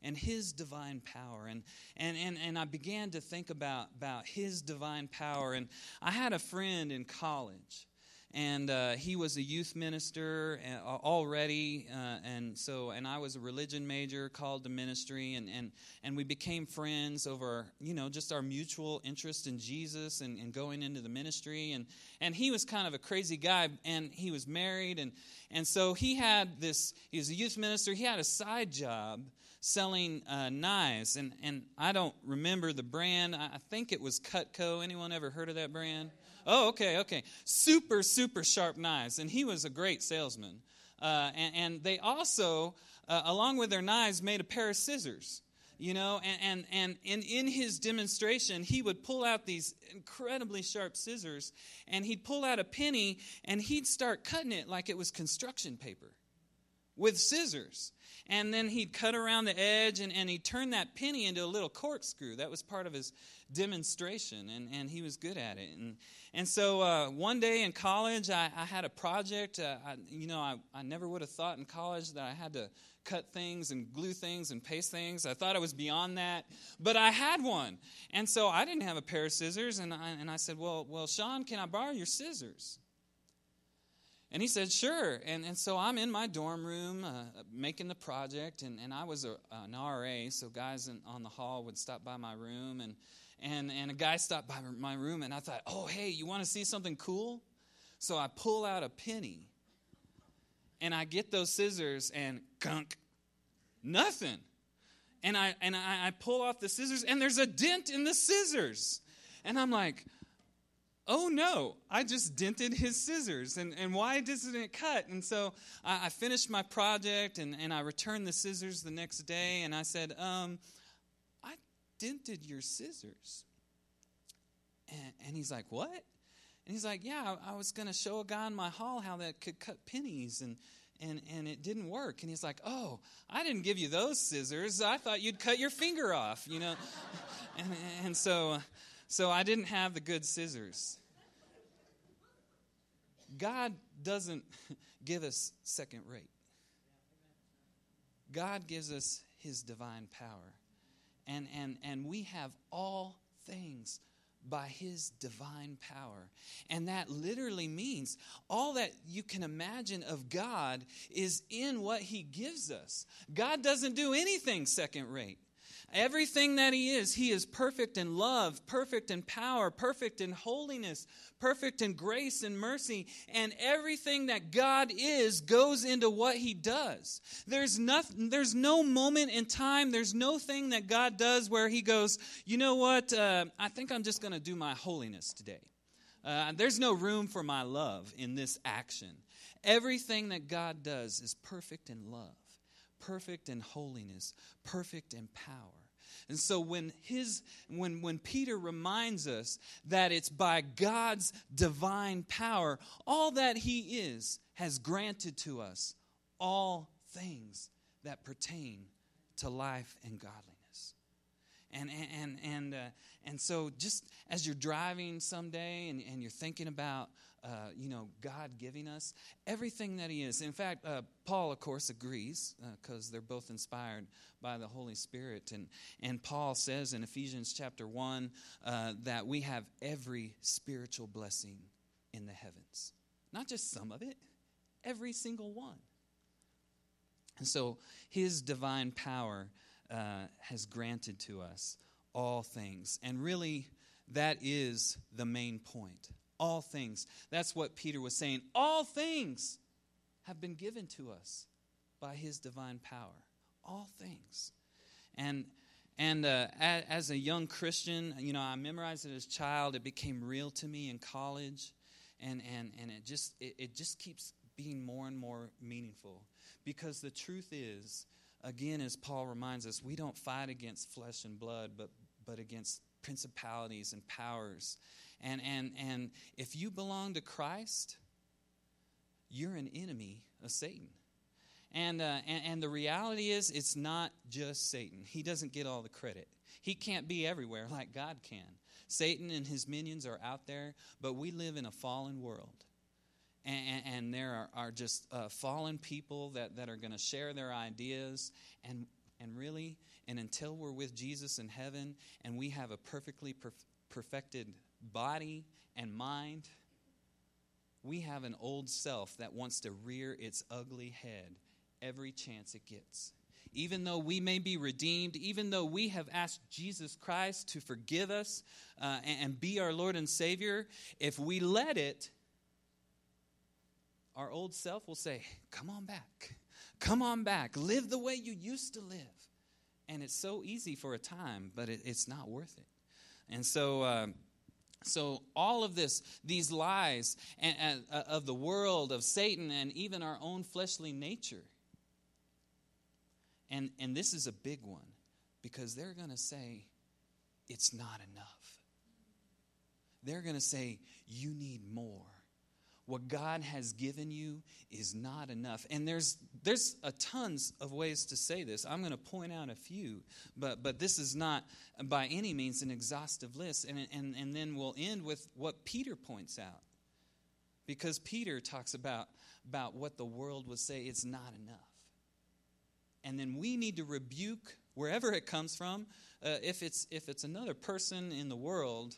and 0.03 0.17
his 0.17 0.51
divine 0.51 1.01
power. 1.01 1.47
And, 1.49 1.63
and, 1.95 2.17
and, 2.17 2.37
and 2.45 2.59
I 2.59 2.65
began 2.65 3.09
to 3.11 3.21
think 3.21 3.49
about, 3.49 3.87
about 3.95 4.27
his 4.27 4.61
divine 4.61 5.07
power. 5.07 5.53
And 5.53 5.69
I 6.01 6.11
had 6.11 6.33
a 6.33 6.39
friend 6.39 6.91
in 6.91 7.05
college 7.05 7.87
and 8.33 8.71
uh, 8.71 8.91
he 8.93 9.15
was 9.15 9.37
a 9.37 9.41
youth 9.41 9.75
minister 9.75 10.59
already 10.85 11.87
uh, 11.93 12.17
and 12.23 12.57
so 12.57 12.91
and 12.91 13.07
i 13.07 13.17
was 13.17 13.35
a 13.35 13.39
religion 13.39 13.85
major 13.85 14.29
called 14.29 14.63
to 14.63 14.69
ministry 14.69 15.35
and, 15.35 15.49
and, 15.49 15.71
and 16.03 16.17
we 16.17 16.23
became 16.23 16.65
friends 16.65 17.27
over 17.27 17.67
you 17.79 17.93
know 17.93 18.09
just 18.09 18.31
our 18.31 18.41
mutual 18.41 19.01
interest 19.03 19.47
in 19.47 19.59
jesus 19.59 20.21
and, 20.21 20.37
and 20.39 20.53
going 20.53 20.81
into 20.81 21.01
the 21.01 21.09
ministry 21.09 21.73
and, 21.73 21.85
and 22.21 22.35
he 22.35 22.49
was 22.49 22.65
kind 22.65 22.87
of 22.87 22.93
a 22.93 22.99
crazy 22.99 23.37
guy 23.37 23.69
and 23.85 24.09
he 24.13 24.31
was 24.31 24.47
married 24.47 24.99
and, 24.99 25.11
and 25.51 25.67
so 25.67 25.93
he 25.93 26.15
had 26.15 26.59
this 26.59 26.93
he 27.11 27.17
was 27.17 27.29
a 27.29 27.35
youth 27.35 27.57
minister 27.57 27.93
he 27.93 28.03
had 28.03 28.19
a 28.19 28.23
side 28.23 28.71
job 28.71 29.21
selling 29.65 30.21
uh, 30.27 30.49
knives, 30.49 31.15
and, 31.15 31.33
and 31.41 31.61
I 31.77 31.93
don't 31.93 32.13
remember 32.25 32.73
the 32.73 32.83
brand. 32.83 33.33
I 33.33 33.59
think 33.69 33.93
it 33.93 34.01
was 34.01 34.19
Cutco. 34.19 34.83
Anyone 34.83 35.13
ever 35.13 35.29
heard 35.29 35.47
of 35.47 35.55
that 35.55 35.71
brand? 35.71 36.11
Oh, 36.45 36.69
okay, 36.69 36.97
okay. 36.99 37.23
Super, 37.45 38.03
super 38.03 38.43
sharp 38.43 38.77
knives, 38.77 39.19
and 39.19 39.29
he 39.29 39.45
was 39.45 39.65
a 39.65 39.69
great 39.69 40.01
salesman. 40.03 40.59
Uh, 41.01 41.31
and, 41.35 41.55
and, 41.55 41.83
they 41.83 41.99
also, 41.99 42.75
uh, 43.09 43.21
along 43.25 43.57
with 43.57 43.69
their 43.69 43.81
knives, 43.81 44.23
made 44.23 44.39
a 44.39 44.43
pair 44.43 44.69
of 44.69 44.75
scissors. 44.75 45.41
You 45.79 45.93
know, 45.93 46.21
and, 46.41 46.65
and, 46.71 46.95
and 47.05 47.23
in 47.23 47.47
his 47.47 47.79
demonstration, 47.79 48.63
he 48.63 48.81
would 48.81 49.03
pull 49.03 49.25
out 49.25 49.45
these 49.45 49.75
incredibly 49.93 50.61
sharp 50.61 50.95
scissors, 50.95 51.51
and 51.87 52.05
he'd 52.05 52.23
pull 52.23 52.45
out 52.45 52.59
a 52.59 52.63
penny, 52.63 53.19
and 53.43 53.61
he'd 53.61 53.87
start 53.87 54.23
cutting 54.23 54.53
it 54.53 54.69
like 54.69 54.87
it 54.87 54.97
was 54.97 55.11
construction 55.11 55.75
paper 55.75 56.11
with 56.95 57.17
scissors. 57.17 57.91
And 58.27 58.53
then 58.53 58.69
he'd 58.69 58.93
cut 58.93 59.15
around 59.15 59.45
the 59.45 59.59
edge 59.59 59.99
and, 59.99 60.13
and 60.13 60.29
he'd 60.29 60.45
turn 60.45 60.69
that 60.69 60.95
penny 60.95 61.25
into 61.25 61.43
a 61.43 61.45
little 61.45 61.69
corkscrew. 61.69 62.37
That 62.37 62.49
was 62.49 62.63
part 62.63 62.87
of 62.87 62.93
his 62.93 63.11
demonstration, 63.51 64.49
and, 64.49 64.69
and 64.73 64.89
he 64.89 65.01
was 65.01 65.17
good 65.17 65.37
at 65.37 65.57
it. 65.57 65.77
And, 65.77 65.97
and 66.33 66.47
so 66.47 66.81
uh, 66.81 67.07
one 67.07 67.39
day 67.39 67.63
in 67.63 67.73
college, 67.73 68.29
I, 68.29 68.49
I 68.57 68.65
had 68.65 68.85
a 68.85 68.89
project. 68.89 69.59
Uh, 69.59 69.75
I, 69.85 69.95
you 70.07 70.27
know, 70.27 70.39
I, 70.39 70.55
I 70.73 70.83
never 70.83 71.07
would 71.07 71.21
have 71.21 71.29
thought 71.29 71.57
in 71.57 71.65
college 71.65 72.13
that 72.13 72.23
I 72.23 72.33
had 72.33 72.53
to 72.53 72.69
cut 73.03 73.33
things 73.33 73.71
and 73.71 73.91
glue 73.93 74.13
things 74.13 74.51
and 74.51 74.63
paste 74.63 74.89
things. 74.89 75.25
I 75.25 75.33
thought 75.33 75.55
I 75.55 75.59
was 75.59 75.73
beyond 75.73 76.17
that, 76.17 76.45
but 76.79 76.95
I 76.95 77.09
had 77.09 77.43
one. 77.43 77.77
And 78.11 78.27
so 78.27 78.47
I 78.47 78.63
didn't 78.63 78.83
have 78.83 78.97
a 78.97 79.01
pair 79.01 79.25
of 79.25 79.33
scissors, 79.33 79.79
and 79.79 79.93
I, 79.93 80.11
and 80.19 80.31
I 80.31 80.37
said, 80.37 80.57
well, 80.57 80.87
well, 80.89 81.07
Sean, 81.07 81.43
can 81.43 81.59
I 81.59 81.65
borrow 81.65 81.91
your 81.91 82.05
scissors? 82.05 82.79
And 84.33 84.41
he 84.41 84.47
said, 84.47 84.71
sure. 84.71 85.21
And, 85.27 85.45
and 85.45 85.55
so 85.55 85.77
I'm 85.77 85.99
in 85.99 86.09
my 86.09 86.25
dorm 86.25 86.65
room 86.65 87.03
uh, 87.03 87.25
making 87.53 87.87
the 87.87 87.95
project, 87.95 88.63
and, 88.63 88.79
and 88.83 88.91
I 88.91 89.03
was 89.03 89.25
a, 89.25 89.35
an 89.51 89.73
RA, 89.73 90.29
so 90.31 90.49
guys 90.49 90.87
in, 90.87 90.99
on 91.05 91.21
the 91.21 91.29
hall 91.29 91.63
would 91.65 91.77
stop 91.77 92.03
by 92.03 92.17
my 92.17 92.33
room, 92.33 92.81
and, 92.81 92.95
and, 93.43 93.71
and 93.71 93.91
a 93.91 93.93
guy 93.93 94.17
stopped 94.17 94.47
by 94.47 94.55
my 94.79 94.95
room, 94.95 95.21
and 95.21 95.31
I 95.31 95.39
thought, 95.39 95.61
oh, 95.67 95.85
hey, 95.85 96.09
you 96.09 96.25
want 96.25 96.43
to 96.43 96.49
see 96.49 96.63
something 96.63 96.95
cool? 96.95 97.43
So 97.99 98.17
I 98.17 98.27
pull 98.35 98.65
out 98.65 98.81
a 98.81 98.89
penny, 98.89 99.49
and 100.81 100.95
I 100.95 101.05
get 101.05 101.29
those 101.29 101.51
scissors, 101.51 102.11
and 102.15 102.41
gunk, 102.59 102.97
nothing. 103.83 104.39
And 105.21 105.37
I, 105.37 105.53
and 105.61 105.75
I, 105.75 106.07
I 106.07 106.11
pull 106.11 106.41
off 106.41 106.59
the 106.59 106.69
scissors, 106.69 107.03
and 107.03 107.21
there's 107.21 107.37
a 107.37 107.45
dent 107.45 107.91
in 107.91 108.03
the 108.03 108.15
scissors. 108.15 108.99
And 109.45 109.59
I'm 109.59 109.69
like, 109.69 110.05
oh 111.07 111.29
no, 111.29 111.75
I 111.89 112.03
just 112.03 112.35
dented 112.35 112.73
his 112.73 112.99
scissors. 112.99 113.57
And, 113.57 113.75
and 113.77 113.93
why 113.93 114.21
doesn't 114.21 114.55
it 114.55 114.73
cut? 114.73 115.07
And 115.07 115.23
so 115.23 115.53
I, 115.83 116.05
I 116.05 116.09
finished 116.09 116.49
my 116.49 116.61
project 116.61 117.37
and, 117.37 117.55
and 117.59 117.73
I 117.73 117.81
returned 117.81 118.27
the 118.27 118.33
scissors 118.33 118.83
the 118.83 118.91
next 118.91 119.19
day 119.19 119.61
and 119.63 119.75
I 119.75 119.83
said, 119.83 120.13
um, 120.17 120.59
I 121.43 121.53
dented 121.99 122.45
your 122.45 122.61
scissors. 122.61 123.43
And, 124.89 125.13
and 125.27 125.35
he's 125.35 125.51
like, 125.51 125.65
what? 125.69 125.89
And 125.89 126.73
he's 126.73 126.85
like, 126.85 127.03
yeah, 127.03 127.35
I, 127.45 127.51
I 127.51 127.55
was 127.55 127.71
going 127.71 127.87
to 127.87 127.93
show 127.93 128.21
a 128.21 128.25
guy 128.25 128.47
in 128.47 128.55
my 128.55 128.69
hall 128.69 129.01
how 129.01 129.17
that 129.17 129.41
could 129.41 129.59
cut 129.59 129.85
pennies 129.85 130.41
and, 130.41 130.55
and, 131.01 131.21
and 131.35 131.47
it 131.47 131.61
didn't 131.61 131.89
work. 131.89 132.21
And 132.21 132.29
he's 132.29 132.43
like, 132.43 132.61
oh, 132.65 132.99
I 133.29 133.43
didn't 133.43 133.63
give 133.63 133.77
you 133.77 133.89
those 133.89 134.19
scissors. 134.19 134.81
I 134.81 134.97
thought 134.97 135.21
you'd 135.21 135.39
cut 135.39 135.59
your 135.59 135.69
finger 135.69 136.13
off, 136.13 136.45
you 136.47 136.59
know. 136.59 136.75
and, 137.57 137.67
and 138.05 138.17
so 138.17 138.59
so 139.13 139.29
I 139.29 139.43
didn't 139.43 139.65
have 139.65 139.93
the 139.93 139.99
good 139.99 140.25
scissors. 140.25 140.97
God 143.37 143.71
doesn't 144.01 144.43
give 145.05 145.21
us 145.23 145.51
second 145.63 146.01
rate. 146.09 146.31
God 148.31 148.65
gives 148.65 148.91
us 148.91 149.21
his 149.37 149.61
divine 149.61 150.07
power. 150.17 150.55
And, 151.27 151.47
and, 151.55 151.77
and 151.83 152.05
we 152.05 152.23
have 152.23 152.57
all 152.71 153.19
things 153.45 153.99
by 154.49 154.65
his 154.65 155.11
divine 155.19 155.77
power. 155.93 156.27
And 156.71 156.87
that 156.87 157.07
literally 157.07 157.67
means 157.67 158.17
all 158.49 158.73
that 158.73 158.93
you 159.07 159.21
can 159.21 159.43
imagine 159.43 160.01
of 160.01 160.27
God 160.27 160.83
is 161.11 161.43
in 161.51 161.83
what 161.83 162.01
he 162.01 162.23
gives 162.23 162.71
us. 162.71 163.05
God 163.31 163.61
doesn't 163.61 163.95
do 163.95 164.15
anything 164.15 164.65
second 164.65 165.11
rate. 165.11 165.37
Everything 165.93 166.55
that 166.55 166.73
He 166.73 166.95
is, 166.95 167.13
He 167.13 167.29
is 167.29 167.45
perfect 167.45 167.97
in 167.97 168.17
love, 168.17 168.65
perfect 168.65 169.11
in 169.11 169.21
power, 169.21 169.69
perfect 169.69 170.21
in 170.21 170.31
holiness, 170.31 171.05
perfect 171.39 171.83
in 171.83 171.93
grace 171.93 172.41
and 172.41 172.57
mercy. 172.57 173.05
And 173.31 173.53
everything 173.59 174.25
that 174.25 174.51
God 174.51 174.91
is 174.97 175.41
goes 175.41 175.85
into 175.85 176.09
what 176.09 176.35
He 176.35 176.55
does. 176.55 177.21
There's, 177.45 177.77
nothing, 177.77 178.29
there's 178.29 178.55
no 178.55 178.81
moment 178.81 179.31
in 179.31 179.45
time, 179.45 179.91
there's 179.91 180.15
no 180.15 180.39
thing 180.39 180.69
that 180.69 180.87
God 180.87 181.17
does 181.17 181.49
where 181.49 181.69
He 181.69 181.83
goes, 181.83 182.17
you 182.45 182.57
know 182.57 182.75
what, 182.75 183.13
uh, 183.13 183.45
I 183.59 183.69
think 183.69 183.91
I'm 183.91 184.03
just 184.03 184.21
going 184.21 184.33
to 184.33 184.39
do 184.39 184.55
my 184.55 184.73
holiness 184.73 185.31
today. 185.31 185.61
Uh, 186.25 186.53
there's 186.55 186.79
no 186.79 186.93
room 186.93 187.27
for 187.27 187.43
my 187.43 187.61
love 187.63 188.13
in 188.17 188.35
this 188.35 188.57
action. 188.65 189.11
Everything 189.63 190.29
that 190.29 190.47
God 190.47 190.81
does 190.81 191.21
is 191.21 191.35
perfect 191.35 191.89
in 191.89 192.09
love, 192.09 192.35
perfect 192.99 193.49
in 193.49 193.59
holiness, 193.59 194.33
perfect 194.63 195.13
in 195.13 195.27
power. 195.33 195.82
And 196.29 196.39
so 196.39 196.59
when 196.59 196.93
his 197.01 197.41
when 197.67 198.01
when 198.01 198.19
Peter 198.19 198.57
reminds 198.57 199.27
us 199.27 199.59
that 199.85 200.11
it's 200.11 200.29
by 200.29 200.61
God's 200.61 201.33
divine 201.53 202.23
power, 202.27 202.79
all 203.05 203.31
that 203.31 203.57
he 203.57 203.79
is 203.99 204.39
has 204.55 204.79
granted 204.79 205.37
to 205.37 205.61
us 205.61 205.95
all 206.39 206.89
things 207.11 207.69
that 208.03 208.23
pertain 208.23 208.85
to 209.37 209.49
life 209.49 209.95
and 210.03 210.19
godliness. 210.19 210.93
And 211.71 211.89
and 212.21 212.39
and 212.43 212.73
uh, 212.73 212.77
and 213.25 213.41
so 213.41 213.71
just 213.77 214.05
as 214.29 214.45
you're 214.45 214.55
driving 214.55 215.19
someday 215.19 215.89
and, 215.89 216.01
and 216.09 216.21
you're 216.21 216.29
thinking 216.31 216.67
about 216.67 217.09
uh, 217.43 217.69
you 217.75 217.89
know, 217.89 218.07
God 218.21 218.51
giving 218.57 218.87
us 218.87 219.13
everything 219.45 219.97
that 219.97 220.09
He 220.09 220.23
is. 220.23 220.41
In 220.41 220.53
fact, 220.53 220.85
uh, 220.85 221.01
Paul, 221.25 221.51
of 221.51 221.59
course, 221.59 221.89
agrees 221.89 222.55
because 222.81 223.09
uh, 223.09 223.11
they're 223.11 223.21
both 223.21 223.49
inspired 223.49 224.07
by 224.41 224.57
the 224.57 224.67
Holy 224.67 224.95
Spirit. 224.95 225.51
And, 225.51 225.67
and 226.01 226.21
Paul 226.23 226.55
says 226.55 226.93
in 226.93 227.03
Ephesians 227.03 227.53
chapter 227.53 227.85
1 227.85 228.31
uh, 228.65 228.93
that 229.03 229.27
we 229.27 229.41
have 229.41 229.65
every 229.81 230.35
spiritual 230.41 231.07
blessing 231.07 231.57
in 232.13 232.25
the 232.25 232.33
heavens. 232.33 232.93
Not 233.33 233.47
just 233.47 233.71
some 233.71 233.91
of 233.91 234.01
it, 234.01 234.15
every 234.83 235.11
single 235.11 235.53
one. 235.53 235.79
And 237.39 237.47
so 237.47 237.77
His 238.09 238.41
divine 238.41 238.91
power 238.91 239.47
uh, 239.91 240.27
has 240.39 240.65
granted 240.65 241.19
to 241.21 241.41
us 241.41 241.77
all 242.13 242.43
things. 242.43 242.99
And 243.03 243.21
really, 243.21 243.67
that 244.11 244.37
is 244.41 244.97
the 245.13 245.25
main 245.25 245.59
point 245.59 246.09
all 246.43 246.61
things. 246.61 247.07
That's 247.31 247.55
what 247.55 247.77
Peter 247.77 248.01
was 248.01 248.17
saying. 248.17 248.41
All 248.53 248.83
things 248.83 249.59
have 250.23 250.41
been 250.41 250.55
given 250.55 250.87
to 250.87 251.09
us 251.11 251.47
by 252.01 252.15
his 252.15 252.37
divine 252.37 252.81
power. 252.83 253.23
All 253.63 253.87
things. 253.97 254.51
And 255.17 255.45
and 255.97 256.25
uh, 256.25 256.47
as 256.59 257.11
a 257.11 257.17
young 257.17 257.47
Christian, 257.47 258.15
you 258.19 258.33
know, 258.33 258.41
I 258.41 258.55
memorized 258.55 259.05
it 259.05 259.15
as 259.15 259.25
a 259.25 259.29
child. 259.29 259.75
It 259.75 259.85
became 259.85 260.21
real 260.21 260.49
to 260.51 260.67
me 260.67 260.89
in 260.89 260.97
college, 260.97 261.71
and 262.19 262.41
and 262.57 262.71
and 262.81 262.91
it 262.91 263.05
just 263.05 263.35
it, 263.39 263.55
it 263.57 263.75
just 263.75 263.99
keeps 263.99 264.33
being 264.57 264.85
more 264.85 265.07
and 265.07 265.17
more 265.17 265.49
meaningful 265.61 266.23
because 266.65 266.99
the 266.99 267.09
truth 267.09 267.47
is, 267.51 268.05
again, 268.43 268.81
as 268.81 268.97
Paul 268.97 269.27
reminds 269.27 269.65
us, 269.65 269.81
we 269.81 269.95
don't 269.95 270.17
fight 270.17 270.49
against 270.49 270.91
flesh 270.91 271.23
and 271.23 271.39
blood, 271.39 271.71
but 271.77 271.89
but 272.25 272.37
against 272.37 272.81
principalities 273.01 273.93
and 273.93 274.05
powers 274.07 274.77
and, 275.23 275.41
and, 275.45 275.71
and 275.77 276.11
if 276.37 276.55
you 276.55 276.69
belong 276.69 277.13
to 277.13 277.21
Christ, 277.21 277.97
you're 279.29 279.55
an 279.55 279.69
enemy 279.73 280.21
of 280.43 280.51
Satan. 280.51 280.89
And, 281.73 282.01
uh, 282.01 282.19
and, 282.27 282.43
and, 282.45 282.63
the 282.63 282.69
reality 282.69 283.31
is, 283.31 283.49
it's 283.49 283.75
not 283.75 284.11
just 284.29 284.69
Satan. 284.69 284.99
He 285.05 285.23
doesn't 285.23 285.53
get 285.53 285.65
all 285.65 285.81
the 285.81 285.89
credit. 285.89 286.27
He 286.61 286.75
can't 286.75 287.07
be 287.07 287.25
everywhere 287.25 287.65
like 287.69 287.93
God 287.93 288.17
can. 288.21 288.45
Satan 288.87 289.31
and 289.31 289.47
his 289.47 289.67
minions 289.67 290.05
are 290.05 290.19
out 290.23 290.45
there, 290.45 290.75
but 291.01 291.15
we 291.15 291.31
live 291.31 291.57
in 291.57 291.65
a 291.65 291.71
fallen 291.71 292.21
world. 292.21 292.63
And, 293.43 293.83
and 293.85 294.13
there 294.13 294.49
are, 294.55 294.65
are 294.65 294.71
just 294.71 295.07
uh, 295.11 295.29
fallen 295.29 295.79
people 295.79 296.29
that, 296.31 296.55
that 296.57 296.69
are 296.69 296.77
going 296.77 296.91
to 296.91 296.99
share 296.99 297.33
their 297.33 297.51
ideas. 297.51 298.31
And, 298.63 298.85
and 299.19 299.35
really, 299.35 299.77
and 300.07 300.19
until 300.19 300.55
we're 300.55 300.71
with 300.71 300.93
Jesus 300.93 301.39
in 301.39 301.47
heaven 301.47 301.95
and 302.23 302.37
we 302.37 302.49
have 302.51 302.71
a 302.71 302.77
perfectly 302.77 303.33
perf- 303.33 303.65
perfected 303.89 304.47
body 304.91 305.45
and 305.75 305.93
mind, 305.93 306.47
we 307.83 308.01
have 308.01 308.23
an 308.23 308.35
old 308.39 308.69
self 308.69 309.15
that 309.17 309.33
wants 309.33 309.61
to 309.61 309.71
rear 309.71 310.15
its 310.19 310.43
ugly 310.49 310.93
head 311.01 311.35
every 311.81 312.11
chance 312.11 312.55
it 312.55 312.65
gets. 312.65 313.11
Even 313.55 313.83
though 313.83 313.99
we 313.99 314.19
may 314.19 314.39
be 314.39 314.57
redeemed, 314.57 315.15
even 315.15 315.51
though 315.51 315.65
we 315.65 315.89
have 315.89 316.09
asked 316.11 316.41
Jesus 316.49 316.95
Christ 316.95 317.49
to 317.49 317.61
forgive 317.61 318.09
us 318.09 318.41
uh, 318.81 318.99
and, 319.03 319.17
and 319.21 319.39
be 319.39 319.59
our 319.59 319.71
Lord 319.71 319.95
and 319.95 320.09
Savior, 320.09 320.67
if 320.99 321.19
we 321.19 321.39
let 321.39 321.77
it, 321.77 322.09
our 324.15 324.31
old 324.31 324.55
self 324.55 324.87
will 324.87 324.95
say, 324.95 325.21
Come 325.51 325.69
on 325.69 325.85
back. 325.85 326.35
Come 326.79 327.01
on 327.01 327.23
back. 327.23 327.55
Live 327.55 327.89
the 327.89 327.99
way 327.99 328.15
you 328.15 328.33
used 328.33 328.73
to 328.73 328.81
live. 328.81 328.99
And 329.87 330.01
it's 330.01 330.15
so 330.15 330.43
easy 330.43 330.75
for 330.75 330.93
a 330.93 330.99
time, 330.99 331.51
but 331.55 331.69
it, 331.69 331.81
it's 331.85 332.07
not 332.07 332.27
worth 332.27 332.55
it. 332.57 332.65
And 333.29 333.45
so, 333.45 333.81
uh, 333.81 334.07
so, 334.83 335.23
all 335.35 335.63
of 335.63 335.75
this, 335.75 336.01
these 336.23 336.51
lies 336.51 337.17
uh, 337.41 338.03
of 338.07 338.25
the 338.25 338.33
world, 338.33 338.91
of 338.91 339.03
Satan, 339.03 339.51
and 339.51 339.71
even 339.73 340.03
our 340.03 340.17
own 340.21 340.43
fleshly 340.43 340.93
nature. 340.93 341.43
And, 343.49 343.69
and 343.79 343.95
this 343.95 344.13
is 344.13 344.27
a 344.27 344.31
big 344.31 344.59
one 344.63 344.85
because 345.41 345.75
they're 345.75 345.93
going 345.93 346.09
to 346.09 346.17
say, 346.17 346.65
it's 347.49 347.73
not 347.73 347.99
enough. 348.11 348.59
They're 350.03 350.21
going 350.21 350.35
to 350.35 350.41
say, 350.41 350.79
you 351.07 351.33
need 351.33 351.61
more 351.71 352.12
what 352.85 353.07
God 353.07 353.43
has 353.43 353.73
given 353.73 354.11
you 354.11 354.41
is 354.71 354.93
not 354.93 355.29
enough. 355.29 355.65
And 355.69 355.87
there's 355.87 356.17
there's 356.43 356.75
a 356.83 356.91
tons 356.91 357.53
of 357.61 357.71
ways 357.71 358.05
to 358.07 358.17
say 358.17 358.43
this. 358.43 358.65
I'm 358.65 358.79
going 358.79 358.91
to 358.91 358.97
point 358.97 359.31
out 359.31 359.49
a 359.49 359.55
few, 359.55 360.03
but 360.35 360.61
but 360.61 360.79
this 360.79 360.99
is 360.99 361.15
not 361.15 361.43
by 361.83 362.07
any 362.07 362.33
means 362.33 362.61
an 362.61 362.71
exhaustive 362.71 363.35
list. 363.37 363.65
And 363.65 363.87
and 363.93 364.15
and 364.15 364.35
then 364.35 364.55
we'll 364.55 364.75
end 364.77 365.03
with 365.03 365.27
what 365.35 365.63
Peter 365.65 365.95
points 365.95 366.37
out. 366.37 366.61
Because 367.65 367.99
Peter 367.99 368.41
talks 368.41 368.73
about 368.73 369.07
about 369.47 369.75
what 369.75 369.97
the 369.97 370.05
world 370.05 370.47
would 370.47 370.59
say 370.59 370.81
it's 370.81 371.05
not 371.05 371.33
enough. 371.41 371.57
And 373.05 373.19
then 373.19 373.35
we 373.37 373.57
need 373.57 373.77
to 373.77 373.83
rebuke 373.83 374.57
wherever 374.75 375.11
it 375.11 375.25
comes 375.25 375.55
from. 375.55 375.87
Uh, 376.21 376.37
if 376.41 376.63
it's 376.63 376.87
if 376.91 377.07
it's 377.07 377.23
another 377.23 377.53
person 377.53 378.11
in 378.11 378.27
the 378.27 378.35
world, 378.35 378.97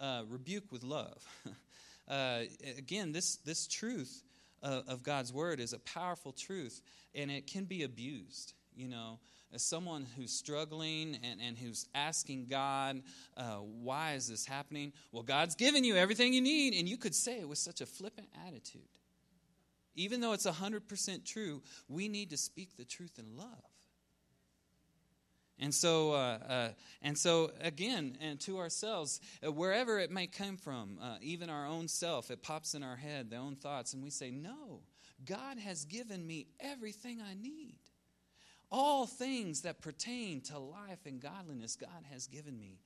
uh, 0.00 0.22
rebuke 0.28 0.72
with 0.72 0.82
love. 0.82 1.22
uh, 2.08 2.40
again, 2.78 3.12
this, 3.12 3.36
this 3.36 3.66
truth 3.66 4.22
of, 4.62 4.88
of 4.88 5.02
God's 5.02 5.32
word 5.32 5.60
is 5.60 5.72
a 5.72 5.78
powerful 5.78 6.32
truth, 6.32 6.80
and 7.14 7.30
it 7.30 7.46
can 7.46 7.64
be 7.64 7.82
abused. 7.82 8.54
You 8.74 8.88
know, 8.88 9.20
as 9.52 9.62
someone 9.62 10.06
who's 10.16 10.32
struggling 10.32 11.18
and, 11.22 11.40
and 11.40 11.56
who's 11.56 11.86
asking 11.94 12.46
God, 12.46 13.02
uh, 13.36 13.56
why 13.56 14.12
is 14.12 14.28
this 14.28 14.44
happening? 14.44 14.92
Well, 15.12 15.22
God's 15.22 15.54
given 15.54 15.84
you 15.84 15.96
everything 15.96 16.32
you 16.32 16.42
need, 16.42 16.74
and 16.74 16.88
you 16.88 16.96
could 16.96 17.14
say 17.14 17.40
it 17.40 17.48
with 17.48 17.58
such 17.58 17.80
a 17.80 17.86
flippant 17.86 18.28
attitude. 18.46 18.82
Even 19.94 20.20
though 20.20 20.34
it's 20.34 20.46
100% 20.46 21.24
true, 21.24 21.62
we 21.88 22.08
need 22.08 22.30
to 22.30 22.36
speak 22.36 22.76
the 22.76 22.84
truth 22.84 23.18
in 23.18 23.36
love. 23.36 23.48
And 25.58 25.74
so, 25.74 26.12
uh, 26.12 26.38
uh, 26.48 26.68
and 27.00 27.16
so 27.16 27.50
again, 27.60 28.18
and 28.20 28.38
to 28.40 28.58
ourselves, 28.58 29.20
uh, 29.44 29.50
wherever 29.50 29.98
it 29.98 30.10
may 30.10 30.26
come 30.26 30.58
from, 30.58 30.98
uh, 31.00 31.16
even 31.22 31.48
our 31.48 31.66
own 31.66 31.88
self, 31.88 32.30
it 32.30 32.42
pops 32.42 32.74
in 32.74 32.82
our 32.82 32.96
head, 32.96 33.30
the 33.30 33.36
own 33.36 33.56
thoughts, 33.56 33.94
and 33.94 34.02
we 34.02 34.10
say, 34.10 34.30
No, 34.30 34.82
God 35.24 35.58
has 35.58 35.86
given 35.86 36.26
me 36.26 36.48
everything 36.60 37.22
I 37.22 37.34
need. 37.34 37.78
All 38.70 39.06
things 39.06 39.62
that 39.62 39.80
pertain 39.80 40.42
to 40.42 40.58
life 40.58 41.06
and 41.06 41.20
godliness, 41.20 41.76
God 41.76 42.04
has 42.10 42.26
given 42.26 42.58
me. 42.58 42.80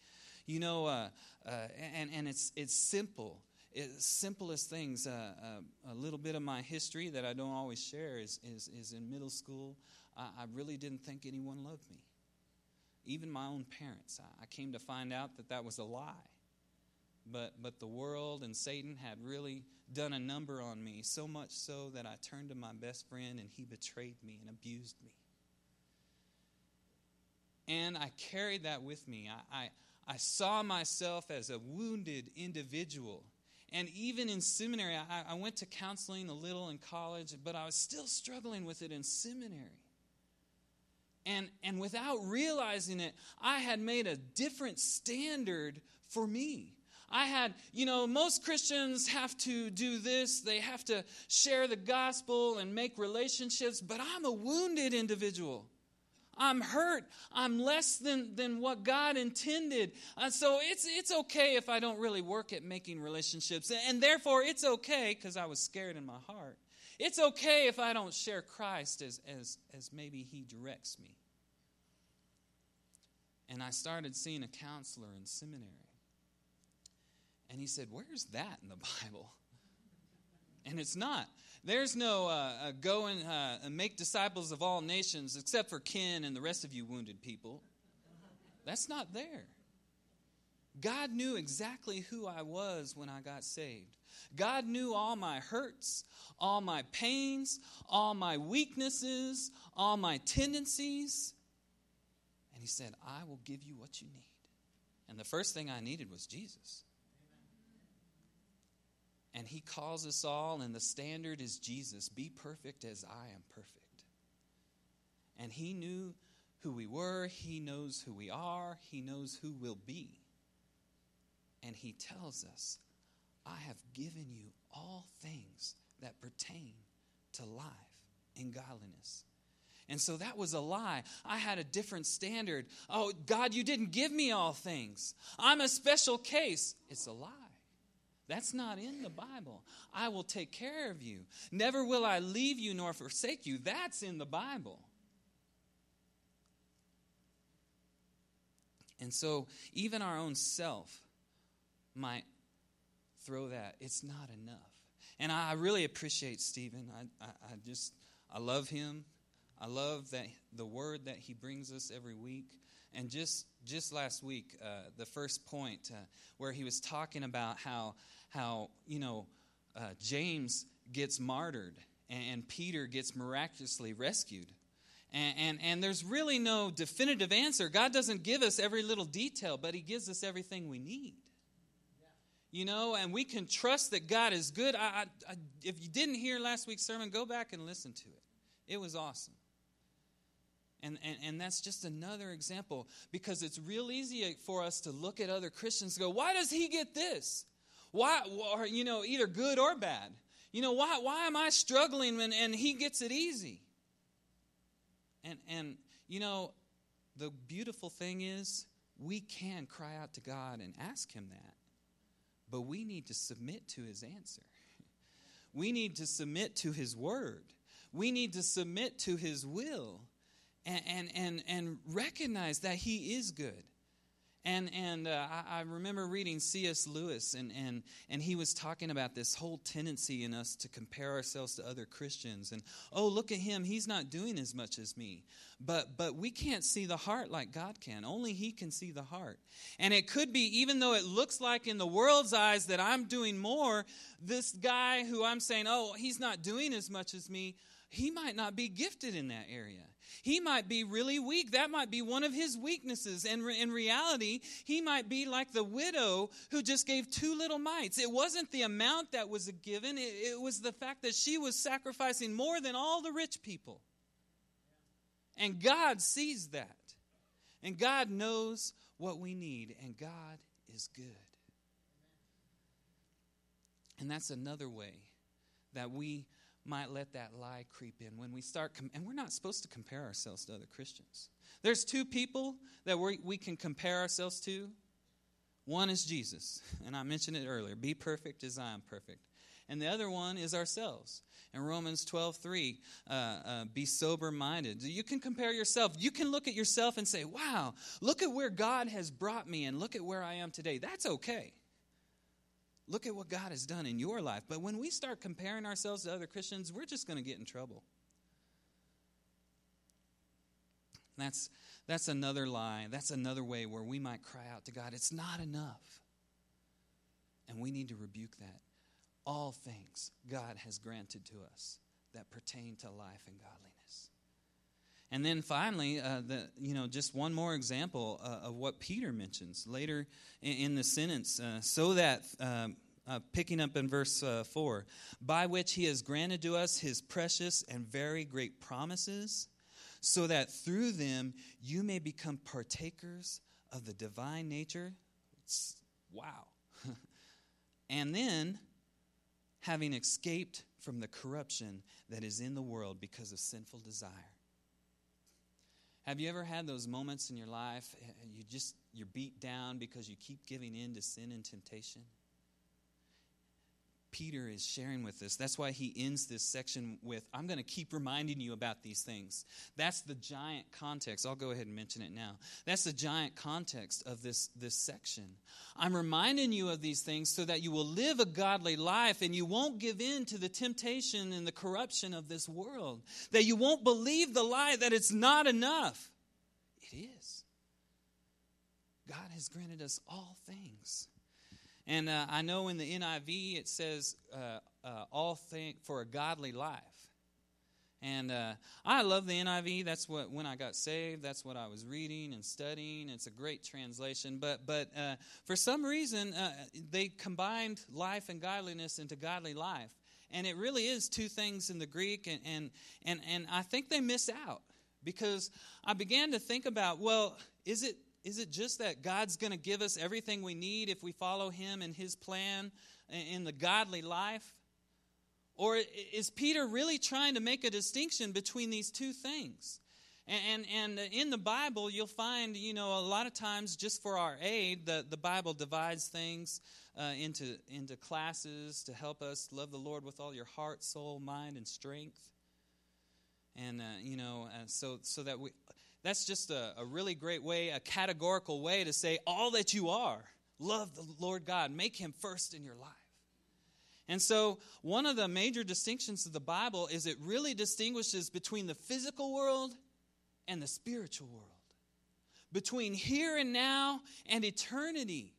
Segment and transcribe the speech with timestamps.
[0.46, 1.08] You know, uh,
[1.46, 1.50] uh,
[1.96, 3.42] and, and it's, it's simple.
[3.72, 5.06] It's simplest things.
[5.06, 5.62] a
[5.94, 9.30] little bit of my history that I don't always share is, is, is in middle
[9.30, 9.76] school.
[10.16, 12.02] I, I really didn't think anyone loved me
[13.10, 14.20] even my own parents.
[14.40, 16.12] I, came to find out that that was a lie.
[17.30, 19.62] But, but the world and Satan had really
[19.92, 23.38] done a number on me, so much so that I turned to my best friend
[23.38, 25.10] and he betrayed me and abused me.
[27.68, 29.30] And I carried that with me.
[29.52, 29.68] I, I,
[30.08, 33.24] I saw myself as a wounded individual.
[33.72, 37.66] And even in seminary, I, I went to counseling a little in college, but I
[37.66, 39.78] was still struggling with it in seminary.
[41.26, 46.74] And, and without realizing it, I had made a different standard for me.
[47.12, 50.40] I had, you know, most Christians have to do this.
[50.40, 55.66] They have to share the gospel and make relationships, but I'm a wounded individual.
[56.38, 57.04] I'm hurt.
[57.32, 59.92] I'm less than, than what God intended.
[60.16, 63.70] Uh, so it's, it's okay if I don't really work at making relationships.
[63.88, 66.56] And therefore, it's okay because I was scared in my heart.
[67.02, 71.16] It's okay if I don't share Christ as, as, as maybe He directs me.
[73.48, 75.88] And I started seeing a counselor in seminary.
[77.48, 79.32] And he said, Where's that in the Bible?
[80.66, 81.26] And it's not.
[81.64, 86.24] There's no uh, uh, go and uh, make disciples of all nations except for Ken
[86.24, 87.62] and the rest of you wounded people.
[88.66, 89.46] That's not there.
[90.82, 93.96] God knew exactly who I was when I got saved.
[94.36, 96.04] God knew all my hurts,
[96.38, 101.34] all my pains, all my weaknesses, all my tendencies.
[102.54, 104.24] And He said, I will give you what you need.
[105.08, 106.84] And the first thing I needed was Jesus
[109.34, 113.42] and he calls us all, and the standard is Jesus be perfect as I am
[113.54, 114.04] perfect.
[115.38, 116.14] And he knew
[116.62, 120.10] who we were, he knows who we are, he knows who we'll be.
[121.62, 122.78] And he tells us,
[123.46, 126.72] I have given you all things that pertain
[127.34, 127.66] to life
[128.38, 129.24] and godliness.
[129.88, 131.02] And so that was a lie.
[131.24, 132.66] I had a different standard.
[132.88, 135.14] Oh, God, you didn't give me all things.
[135.38, 136.76] I'm a special case.
[136.88, 137.28] It's a lie.
[138.28, 139.64] That's not in the Bible.
[139.92, 141.22] I will take care of you.
[141.50, 143.58] Never will I leave you nor forsake you.
[143.58, 144.78] That's in the Bible.
[149.00, 151.02] And so, even our own self
[151.96, 152.22] might
[153.24, 153.76] throw that.
[153.80, 154.70] It's not enough.
[155.18, 156.90] And I really appreciate Stephen.
[156.96, 157.94] I, I, I just,
[158.32, 159.04] I love him.
[159.60, 162.46] I love that the word that he brings us every week.
[162.94, 165.96] And just just last week, uh, the first point uh,
[166.38, 167.94] where he was talking about how
[168.30, 169.26] how, you know,
[169.76, 171.76] uh, James gets martyred
[172.08, 174.48] and, and, Peter gets miraculously rescued.
[175.12, 177.68] And, and, and there's really no definitive answer.
[177.68, 181.14] God doesn't give us every little detail, but He gives us everything we need.
[182.52, 184.74] You know, and we can trust that God is good.
[184.74, 188.72] I, I, if you didn't hear last week's sermon, go back and listen to it.
[188.72, 189.34] It was awesome.
[190.82, 195.20] And, and, and that's just another example because it's real easy for us to look
[195.20, 197.44] at other Christians and go, why does he get this?
[197.92, 200.10] Why, or, you know, either good or bad.
[200.52, 203.62] You know, why, why am I struggling when, and he gets it easy?
[205.22, 205.76] And, and,
[206.08, 206.52] you know,
[207.16, 208.66] the beautiful thing is
[208.98, 211.54] we can cry out to God and ask him that,
[212.50, 214.42] but we need to submit to his answer.
[215.52, 217.44] We need to submit to his word.
[217.92, 220.00] We need to submit to his will
[220.64, 223.64] and, and, and, and recognize that he is good.
[224.44, 226.86] And, and uh, I, I, remember reading C.S.
[226.86, 231.12] Lewis, and, and, and he was talking about this whole tendency in us to compare
[231.12, 232.52] ourselves to other Christians.
[232.52, 235.24] And, oh, look at him, he's not doing as much as me.
[235.60, 238.06] But, but we can't see the heart like God can.
[238.06, 239.38] Only He can see the heart.
[239.78, 243.04] And it could be, even though it looks like in the world's eyes that I'm
[243.04, 243.84] doing more,
[244.22, 247.56] this guy who I'm saying, oh, he's not doing as much as me,
[247.90, 249.82] he might not be gifted in that area.
[250.22, 251.52] He might be really weak.
[251.52, 253.24] That might be one of his weaknesses.
[253.24, 257.98] And in reality, he might be like the widow who just gave two little mites.
[257.98, 261.56] It wasn't the amount that was given, it, it was the fact that she was
[261.56, 263.80] sacrificing more than all the rich people.
[265.36, 266.76] And God sees that.
[267.62, 269.74] And God knows what we need.
[269.82, 270.38] And God
[270.74, 271.06] is good.
[273.98, 275.02] And that's another way
[275.74, 276.26] that we
[276.64, 279.68] might let that lie creep in when we start, com- and we're not supposed to
[279.68, 281.28] compare ourselves to other Christians.
[281.62, 284.68] There's two people that we we can compare ourselves to.
[285.64, 289.20] One is Jesus, and I mentioned it earlier be perfect as I am perfect.
[289.68, 291.22] And the other one is ourselves.
[291.54, 294.82] In Romans 12, 3, uh, uh, be sober minded.
[294.82, 295.92] You can compare yourself.
[295.96, 299.64] You can look at yourself and say, wow, look at where God has brought me
[299.64, 300.78] and look at where I am today.
[300.78, 301.52] That's okay.
[302.90, 304.42] Look at what God has done in your life.
[304.48, 307.44] But when we start comparing ourselves to other Christians, we're just going to get in
[307.44, 307.84] trouble.
[311.16, 311.50] That's,
[311.86, 312.88] that's another lie.
[312.90, 316.00] That's another way where we might cry out to God, it's not enough.
[317.48, 318.60] And we need to rebuke that.
[319.24, 321.78] All things God has granted to us
[322.12, 323.69] that pertain to life and godliness.
[325.12, 329.12] And then finally, uh, the, you know, just one more example uh, of what Peter
[329.12, 330.06] mentions later
[330.40, 332.76] in, in the sentence, uh, so that, um,
[333.08, 334.86] uh, picking up in verse uh, 4,
[335.20, 339.48] by which he has granted to us his precious and very great promises,
[340.00, 343.40] so that through them you may become partakers
[343.72, 344.92] of the divine nature.
[345.42, 345.76] It's,
[346.12, 346.46] wow.
[347.90, 348.60] and then,
[349.60, 354.10] having escaped from the corruption that is in the world because of sinful desire.
[356.10, 359.78] Have you ever had those moments in your life eh, you just you're beat down
[359.78, 362.02] because you keep giving in to sin and temptation?
[364.12, 365.36] Peter is sharing with us.
[365.36, 369.02] That's why he ends this section with, I'm going to keep reminding you about these
[369.02, 369.44] things.
[369.76, 371.26] That's the giant context.
[371.26, 372.36] I'll go ahead and mention it now.
[372.66, 375.24] That's the giant context of this, this section.
[375.76, 379.34] I'm reminding you of these things so that you will live a godly life and
[379.34, 383.02] you won't give in to the temptation and the corruption of this world.
[383.32, 386.10] That you won't believe the lie that it's not enough.
[386.92, 387.44] It is.
[389.08, 391.08] God has granted us all things.
[391.90, 395.36] And uh, I know in the NIV it says uh, uh, all
[395.82, 396.78] for a godly life.
[398.00, 398.52] And uh,
[398.84, 399.84] I love the NIV.
[399.84, 401.20] That's what when I got saved.
[401.20, 403.08] That's what I was reading and studying.
[403.10, 404.38] It's a great translation.
[404.40, 406.52] But but uh, for some reason uh,
[406.92, 409.90] they combined life and godliness into godly life,
[410.30, 412.28] and it really is two things in the Greek.
[412.28, 412.70] And and
[413.04, 414.62] and, and I think they miss out
[415.02, 415.50] because
[415.84, 419.58] I began to think about well, is it is it just that God's going to
[419.58, 422.70] give us everything we need if we follow Him and His plan
[423.32, 424.44] in the godly life?
[425.56, 425.78] Or
[426.12, 429.80] is Peter really trying to make a distinction between these two things?
[430.26, 434.00] And, and, and, in the Bible, you'll find, you know, a lot of times just
[434.00, 436.60] for our aid, the, the Bible divides things
[436.96, 441.18] uh, into, into classes to help us love the Lord with all your heart, soul,
[441.18, 442.20] mind, and strength.
[443.56, 445.50] And, uh, you know, uh, so, so that we,
[446.02, 449.90] that's just a, a really great way, a categorical way to say all that you
[449.90, 450.24] are.
[450.58, 452.90] Love the Lord God, make Him first in your life.
[454.08, 458.66] And so, one of the major distinctions of the Bible is it really distinguishes between
[458.66, 459.74] the physical world
[460.48, 461.44] and the spiritual world,
[462.52, 465.34] between here and now and eternity.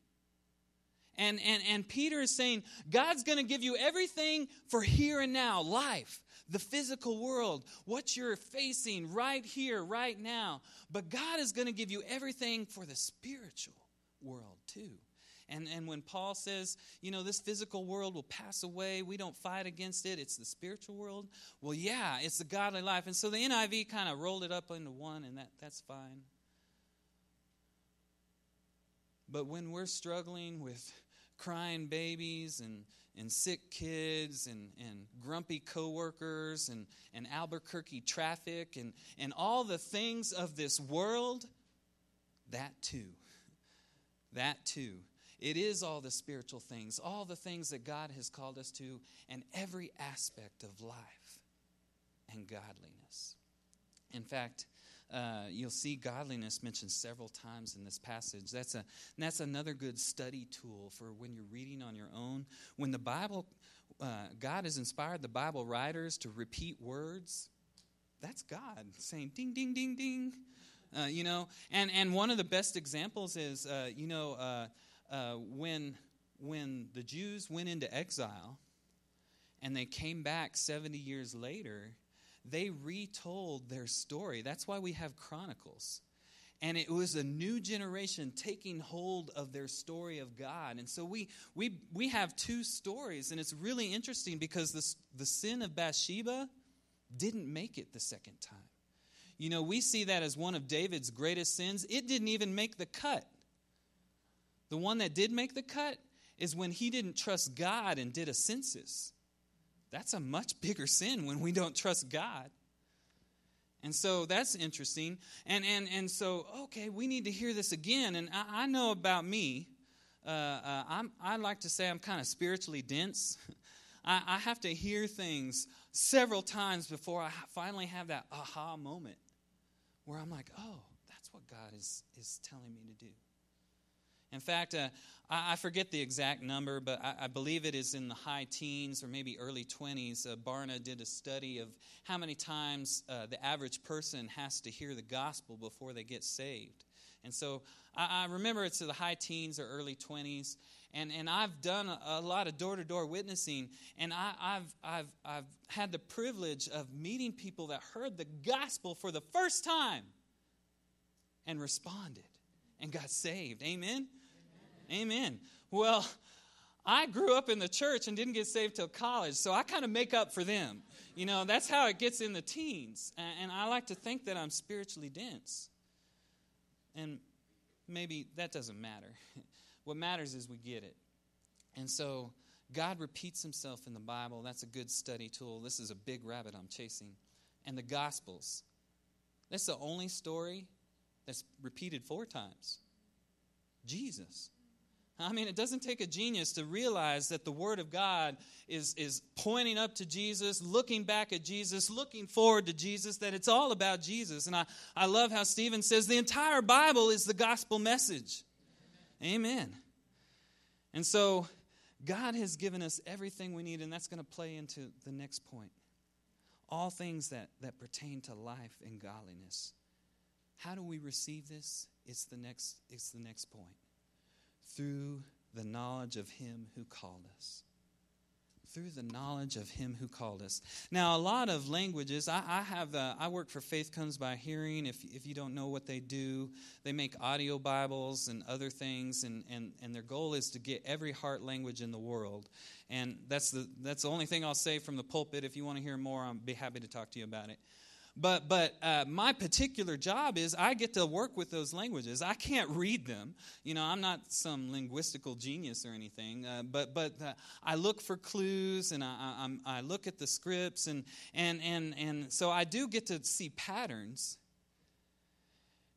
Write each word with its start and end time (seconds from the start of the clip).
And, 1.18 1.38
and, 1.44 1.62
and 1.68 1.86
Peter 1.86 2.20
is 2.22 2.34
saying, 2.34 2.62
God's 2.88 3.22
going 3.22 3.36
to 3.36 3.44
give 3.44 3.62
you 3.62 3.76
everything 3.76 4.48
for 4.68 4.80
here 4.80 5.20
and 5.20 5.34
now, 5.34 5.60
life 5.60 6.21
the 6.52 6.58
physical 6.58 7.18
world, 7.18 7.64
what 7.86 8.16
you're 8.16 8.36
facing 8.36 9.12
right 9.12 9.44
here, 9.44 9.82
right 9.82 10.18
now. 10.18 10.60
But 10.90 11.08
God 11.08 11.40
is 11.40 11.52
going 11.52 11.66
to 11.66 11.72
give 11.72 11.90
you 11.90 12.02
everything 12.08 12.66
for 12.66 12.84
the 12.84 12.94
spiritual 12.94 13.74
world, 14.22 14.58
too. 14.66 14.90
And, 15.48 15.66
and 15.74 15.86
when 15.86 16.02
Paul 16.02 16.34
says, 16.34 16.76
you 17.00 17.10
know, 17.10 17.22
this 17.22 17.40
physical 17.40 17.84
world 17.84 18.14
will 18.14 18.22
pass 18.22 18.62
away, 18.62 19.02
we 19.02 19.16
don't 19.16 19.36
fight 19.36 19.66
against 19.66 20.06
it, 20.06 20.18
it's 20.18 20.36
the 20.36 20.44
spiritual 20.44 20.94
world. 20.94 21.26
Well, 21.60 21.74
yeah, 21.74 22.18
it's 22.22 22.38
the 22.38 22.44
godly 22.44 22.80
life. 22.80 23.06
And 23.06 23.16
so 23.16 23.28
the 23.28 23.38
NIV 23.38 23.90
kind 23.90 24.08
of 24.08 24.18
rolled 24.18 24.44
it 24.44 24.52
up 24.52 24.70
into 24.70 24.90
one, 24.90 25.24
and 25.24 25.38
that, 25.38 25.48
that's 25.60 25.80
fine. 25.80 26.22
But 29.28 29.46
when 29.46 29.72
we're 29.72 29.86
struggling 29.86 30.60
with 30.60 30.92
crying 31.38 31.86
babies 31.86 32.60
and 32.60 32.84
and 33.18 33.30
sick 33.30 33.70
kids 33.70 34.46
and, 34.46 34.70
and 34.78 35.06
grumpy 35.20 35.60
coworkers 35.60 36.68
and, 36.68 36.86
and 37.12 37.26
Albuquerque 37.32 38.00
traffic 38.00 38.76
and, 38.76 38.92
and 39.18 39.32
all 39.36 39.64
the 39.64 39.78
things 39.78 40.32
of 40.32 40.56
this 40.56 40.80
world, 40.80 41.44
that 42.50 42.72
too. 42.82 43.10
That 44.32 44.64
too. 44.64 44.94
It 45.38 45.56
is 45.56 45.82
all 45.82 46.00
the 46.00 46.10
spiritual 46.10 46.60
things, 46.60 46.98
all 46.98 47.24
the 47.24 47.36
things 47.36 47.70
that 47.70 47.84
God 47.84 48.12
has 48.12 48.28
called 48.28 48.58
us 48.58 48.70
to, 48.72 49.00
and 49.28 49.42
every 49.52 49.90
aspect 49.98 50.62
of 50.62 50.80
life 50.80 51.40
and 52.32 52.46
godliness. 52.46 53.36
In 54.12 54.22
fact, 54.22 54.66
uh, 55.12 55.44
you'll 55.50 55.70
see 55.70 55.96
godliness 55.96 56.62
mentioned 56.62 56.90
several 56.90 57.28
times 57.28 57.76
in 57.76 57.84
this 57.84 57.98
passage. 57.98 58.50
That's, 58.50 58.74
a, 58.74 58.84
that's 59.18 59.40
another 59.40 59.74
good 59.74 59.98
study 59.98 60.46
tool 60.50 60.90
for 60.96 61.12
when 61.12 61.34
you're 61.34 61.44
reading 61.50 61.82
on 61.82 61.94
your 61.94 62.08
own. 62.14 62.46
When 62.76 62.90
the 62.90 62.98
Bible, 62.98 63.46
uh, 64.00 64.28
God 64.40 64.64
has 64.64 64.78
inspired 64.78 65.20
the 65.20 65.28
Bible 65.28 65.66
writers 65.66 66.16
to 66.18 66.30
repeat 66.30 66.80
words, 66.80 67.50
that's 68.22 68.42
God 68.42 68.86
saying 68.98 69.32
ding, 69.34 69.52
ding, 69.52 69.74
ding, 69.74 69.96
ding. 69.96 70.32
Uh, 70.98 71.06
you 71.06 71.24
know, 71.24 71.48
and, 71.70 71.90
and 71.90 72.12
one 72.12 72.30
of 72.30 72.36
the 72.36 72.44
best 72.44 72.76
examples 72.76 73.36
is, 73.36 73.66
uh, 73.66 73.88
you 73.94 74.06
know, 74.06 74.32
uh, 75.10 75.34
when, 75.34 75.96
when 76.38 76.88
the 76.94 77.02
Jews 77.02 77.50
went 77.50 77.68
into 77.68 77.92
exile 77.94 78.58
and 79.62 79.76
they 79.76 79.86
came 79.86 80.22
back 80.22 80.56
70 80.56 80.98
years 80.98 81.34
later, 81.34 81.92
they 82.44 82.70
retold 82.70 83.68
their 83.68 83.86
story. 83.86 84.42
That's 84.42 84.66
why 84.66 84.78
we 84.78 84.92
have 84.92 85.16
Chronicles. 85.16 86.00
And 86.60 86.78
it 86.78 86.88
was 86.88 87.16
a 87.16 87.24
new 87.24 87.60
generation 87.60 88.32
taking 88.36 88.78
hold 88.78 89.30
of 89.34 89.52
their 89.52 89.66
story 89.66 90.20
of 90.20 90.36
God. 90.36 90.78
And 90.78 90.88
so 90.88 91.04
we, 91.04 91.28
we, 91.56 91.78
we 91.92 92.08
have 92.08 92.36
two 92.36 92.62
stories, 92.62 93.32
and 93.32 93.40
it's 93.40 93.52
really 93.52 93.92
interesting 93.92 94.38
because 94.38 94.72
this, 94.72 94.96
the 95.16 95.26
sin 95.26 95.62
of 95.62 95.74
Bathsheba 95.74 96.48
didn't 97.16 97.52
make 97.52 97.78
it 97.78 97.92
the 97.92 98.00
second 98.00 98.40
time. 98.40 98.58
You 99.38 99.50
know, 99.50 99.62
we 99.62 99.80
see 99.80 100.04
that 100.04 100.22
as 100.22 100.36
one 100.36 100.54
of 100.54 100.68
David's 100.68 101.10
greatest 101.10 101.56
sins. 101.56 101.84
It 101.90 102.06
didn't 102.06 102.28
even 102.28 102.54
make 102.54 102.78
the 102.78 102.86
cut. 102.86 103.24
The 104.70 104.76
one 104.76 104.98
that 104.98 105.14
did 105.14 105.32
make 105.32 105.54
the 105.54 105.62
cut 105.62 105.98
is 106.38 106.54
when 106.54 106.70
he 106.70 106.90
didn't 106.90 107.16
trust 107.16 107.54
God 107.56 107.98
and 107.98 108.12
did 108.12 108.28
a 108.28 108.34
census. 108.34 109.11
That's 109.92 110.14
a 110.14 110.20
much 110.20 110.60
bigger 110.60 110.86
sin 110.86 111.26
when 111.26 111.40
we 111.40 111.52
don't 111.52 111.76
trust 111.76 112.08
God. 112.08 112.50
And 113.84 113.94
so 113.94 114.26
that's 114.26 114.54
interesting. 114.54 115.18
And, 115.46 115.64
and, 115.64 115.88
and 115.92 116.10
so, 116.10 116.46
okay, 116.64 116.88
we 116.88 117.06
need 117.06 117.24
to 117.26 117.30
hear 117.30 117.52
this 117.52 117.72
again. 117.72 118.14
And 118.14 118.30
I, 118.32 118.62
I 118.62 118.66
know 118.66 118.92
about 118.92 119.24
me, 119.24 119.68
uh, 120.26 120.30
uh, 120.30 120.84
I'm, 120.88 121.12
I 121.22 121.36
like 121.36 121.60
to 121.60 121.68
say 121.68 121.90
I'm 121.90 121.98
kind 121.98 122.20
of 122.20 122.26
spiritually 122.26 122.80
dense. 122.80 123.36
I, 124.04 124.22
I 124.26 124.38
have 124.38 124.60
to 124.60 124.72
hear 124.72 125.06
things 125.06 125.66
several 125.92 126.42
times 126.42 126.86
before 126.86 127.20
I 127.22 127.30
finally 127.50 127.86
have 127.86 128.08
that 128.08 128.24
aha 128.32 128.76
moment 128.76 129.16
where 130.04 130.18
I'm 130.18 130.30
like, 130.30 130.50
oh, 130.58 130.80
that's 131.08 131.32
what 131.32 131.46
God 131.48 131.76
is, 131.76 132.02
is 132.18 132.40
telling 132.42 132.74
me 132.74 132.82
to 132.86 133.04
do. 133.04 133.10
In 134.32 134.40
fact, 134.40 134.74
uh, 134.74 134.88
I, 135.28 135.52
I, 135.52 135.56
forget 135.56 135.90
the 135.90 136.00
exact 136.00 136.42
number, 136.42 136.80
but 136.80 137.00
I, 137.04 137.14
I, 137.22 137.26
believe 137.26 137.66
it 137.66 137.74
is 137.74 137.94
in 137.94 138.08
the 138.08 138.14
high 138.14 138.46
teens 138.50 139.04
or 139.04 139.06
maybe 139.06 139.38
early 139.38 139.64
20s. 139.64 140.26
Uh, 140.26 140.36
Barna 140.36 140.82
did 140.82 141.02
a 141.02 141.06
study 141.06 141.58
of 141.58 141.68
how 142.04 142.16
many 142.16 142.34
times 142.34 143.02
uh, 143.10 143.26
the 143.26 143.44
average 143.44 143.84
person 143.84 144.28
has 144.28 144.60
to 144.62 144.70
hear 144.70 144.94
the 144.94 145.02
gospel 145.02 145.56
before 145.56 145.92
they 145.92 146.02
get 146.02 146.24
saved. 146.24 146.84
And 147.24 147.32
so 147.32 147.62
I, 147.94 148.24
I 148.24 148.32
remember 148.32 148.64
it's 148.64 148.78
the 148.78 148.92
high 148.92 149.14
teens 149.14 149.60
or 149.60 149.68
early 149.68 149.96
20s. 149.96 150.56
And, 150.94 151.12
and 151.12 151.28
I've 151.28 151.60
done 151.60 151.88
a, 151.88 151.98
a 152.06 152.20
lot 152.20 152.46
of 152.46 152.56
door 152.56 152.76
to 152.76 152.84
door 152.84 153.06
witnessing, 153.06 153.68
and 153.96 154.12
I, 154.12 154.32
I've, 154.40 154.74
I've, 154.84 155.12
I've 155.24 155.44
had 155.68 155.92
the 155.92 155.98
privilege 155.98 156.68
of 156.68 156.92
meeting 156.92 157.32
people 157.32 157.68
that 157.68 157.80
heard 157.94 158.18
the 158.18 158.26
gospel 158.46 158.94
for 158.94 159.10
the 159.10 159.22
first 159.32 159.64
time 159.64 160.04
and 161.46 161.60
responded 161.60 162.24
and 162.80 162.90
got 162.90 163.10
saved. 163.10 163.62
Amen? 163.62 164.06
Amen. 164.92 165.38
Well, 165.70 166.06
I 166.84 167.06
grew 167.06 167.36
up 167.36 167.48
in 167.48 167.58
the 167.58 167.68
church 167.68 168.08
and 168.08 168.16
didn't 168.16 168.34
get 168.34 168.46
saved 168.46 168.76
till 168.76 168.88
college, 168.88 169.34
so 169.34 169.52
I 169.52 169.62
kind 169.62 169.84
of 169.84 169.90
make 169.90 170.12
up 170.12 170.32
for 170.32 170.44
them. 170.44 170.82
You 171.14 171.26
know, 171.26 171.44
that's 171.44 171.68
how 171.68 171.88
it 171.88 171.98
gets 171.98 172.20
in 172.20 172.32
the 172.32 172.42
teens. 172.42 173.12
And 173.16 173.52
I 173.52 173.66
like 173.68 173.86
to 173.86 173.94
think 173.94 174.26
that 174.26 174.36
I'm 174.36 174.50
spiritually 174.50 175.08
dense. 175.08 175.68
And 176.94 177.18
maybe 177.88 178.26
that 178.36 178.52
doesn't 178.52 178.80
matter. 178.80 179.12
what 179.84 179.96
matters 179.96 180.34
is 180.34 180.48
we 180.48 180.56
get 180.56 180.82
it. 180.82 180.96
And 181.76 181.88
so 181.88 182.32
God 182.72 183.00
repeats 183.00 183.42
himself 183.42 183.86
in 183.86 183.94
the 183.94 184.00
Bible. 184.00 184.42
That's 184.42 184.62
a 184.62 184.66
good 184.66 184.90
study 184.90 185.28
tool. 185.28 185.60
This 185.60 185.80
is 185.80 185.90
a 185.90 185.94
big 185.94 186.24
rabbit 186.24 186.54
I'm 186.56 186.68
chasing. 186.68 187.12
And 187.66 187.78
the 187.78 187.82
Gospels. 187.82 188.62
That's 189.50 189.66
the 189.66 189.76
only 189.78 190.08
story 190.08 190.66
that's 191.26 191.44
repeated 191.62 192.04
four 192.04 192.26
times. 192.26 192.78
Jesus. 193.84 194.50
I 195.18 195.32
mean, 195.32 195.46
it 195.46 195.54
doesn't 195.54 195.80
take 195.80 196.00
a 196.00 196.06
genius 196.06 196.52
to 196.54 196.64
realize 196.64 197.28
that 197.28 197.44
the 197.44 197.52
Word 197.52 197.78
of 197.78 197.90
God 197.90 198.36
is, 198.66 198.94
is 198.94 199.22
pointing 199.36 199.78
up 199.78 199.94
to 199.96 200.06
Jesus, 200.06 200.62
looking 200.62 201.04
back 201.04 201.32
at 201.32 201.44
Jesus, 201.44 201.90
looking 201.90 202.26
forward 202.26 202.66
to 202.66 202.72
Jesus, 202.72 203.18
that 203.18 203.34
it's 203.34 203.48
all 203.48 203.72
about 203.72 204.00
Jesus. 204.00 204.46
And 204.46 204.56
I, 204.56 204.64
I 204.96 205.06
love 205.06 205.30
how 205.30 205.44
Stephen 205.44 205.82
says 205.82 206.06
the 206.06 206.16
entire 206.16 206.62
Bible 206.62 207.10
is 207.10 207.24
the 207.24 207.34
gospel 207.34 207.78
message. 207.78 208.42
Amen. 209.22 209.52
Amen. 209.52 209.74
And 210.94 211.06
so, 211.06 211.46
God 212.04 212.34
has 212.34 212.56
given 212.56 212.82
us 212.82 213.00
everything 213.06 213.54
we 213.54 213.62
need, 213.62 213.80
and 213.80 213.92
that's 213.92 214.08
going 214.08 214.18
to 214.18 214.24
play 214.24 214.56
into 214.56 214.90
the 215.04 215.12
next 215.12 215.44
point. 215.50 215.70
All 216.68 216.90
things 216.90 217.28
that, 217.28 217.50
that 217.60 217.78
pertain 217.78 218.20
to 218.22 218.34
life 218.34 218.74
and 218.84 219.00
godliness. 219.00 219.72
How 220.56 220.74
do 220.74 220.82
we 220.82 220.98
receive 220.98 221.48
this? 221.48 221.86
It's 222.06 222.24
the 222.24 222.36
next, 222.36 222.76
it's 222.90 223.10
the 223.10 223.20
next 223.20 223.46
point 223.46 223.76
through 224.66 225.22
the 225.54 225.64
knowledge 225.64 226.16
of 226.16 226.28
him 226.30 226.66
who 226.74 226.84
called 226.84 227.26
us. 227.36 227.62
Through 228.68 228.90
the 228.90 229.02
knowledge 229.02 229.56
of 229.56 229.68
him 229.68 229.98
who 230.00 230.08
called 230.08 230.40
us. 230.40 230.62
Now, 230.90 231.14
a 231.14 231.18
lot 231.18 231.50
of 231.50 231.68
languages, 231.68 232.26
I, 232.26 232.42
I 232.48 232.62
have, 232.62 232.94
uh, 232.94 233.14
I 233.18 233.28
work 233.28 233.50
for 233.50 233.60
Faith 233.60 233.92
Comes 233.92 234.16
by 234.16 234.34
Hearing. 234.34 234.86
If, 234.86 235.04
if 235.04 235.26
you 235.26 235.34
don't 235.34 235.54
know 235.54 235.66
what 235.66 235.86
they 235.86 236.00
do, 236.00 236.48
they 236.82 236.92
make 236.92 237.14
audio 237.20 237.58
Bibles 237.58 238.28
and 238.28 238.42
other 238.48 238.70
things, 238.70 239.24
and, 239.24 239.44
and, 239.50 239.72
and 239.82 239.94
their 239.94 240.00
goal 240.00 240.32
is 240.32 240.50
to 240.52 240.58
get 240.58 240.82
every 240.86 241.12
heart 241.12 241.42
language 241.42 241.82
in 241.82 241.92
the 241.92 241.98
world. 241.98 242.48
And 242.88 243.18
that's 243.28 243.50
the, 243.50 243.68
that's 243.82 244.04
the 244.04 244.10
only 244.10 244.24
thing 244.24 244.42
I'll 244.42 244.54
say 244.54 244.78
from 244.78 244.96
the 244.96 245.04
pulpit. 245.04 245.44
If 245.44 245.54
you 245.54 245.66
want 245.66 245.76
to 245.76 245.84
hear 245.84 245.98
more, 245.98 246.22
I'll 246.22 246.32
be 246.32 246.54
happy 246.54 246.80
to 246.80 246.88
talk 246.88 247.10
to 247.10 247.18
you 247.18 247.26
about 247.26 247.50
it. 247.50 247.58
But, 248.14 248.46
but 248.46 248.74
uh, 248.82 249.06
my 249.08 249.32
particular 249.32 249.96
job 249.96 250.36
is 250.36 250.54
I 250.54 250.74
get 250.74 250.92
to 250.94 251.06
work 251.06 251.34
with 251.34 251.50
those 251.50 251.72
languages. 251.72 252.20
I 252.20 252.34
can't 252.34 252.68
read 252.70 253.06
them. 253.06 253.34
You 253.64 253.72
know, 253.72 253.82
I'm 253.82 254.02
not 254.02 254.20
some 254.28 254.70
linguistical 254.70 255.38
genius 255.38 255.86
or 255.86 255.92
anything, 255.92 256.44
uh, 256.44 256.62
but, 256.62 256.92
but 256.92 257.14
uh, 257.22 257.32
I 257.62 257.74
look 257.76 258.02
for 258.02 258.18
clues 258.18 258.92
and 258.92 259.02
I, 259.02 259.06
I, 259.66 259.78
I, 259.78 259.80
look 259.80 260.06
at 260.06 260.18
the 260.18 260.26
scripts, 260.26 260.88
and, 260.88 261.04
and, 261.32 261.62
and, 261.62 261.94
and 261.98 262.32
so 262.32 262.50
I 262.50 262.64
do 262.64 262.86
get 262.86 263.06
to 263.06 263.24
see 263.24 263.48
patterns. 263.48 264.36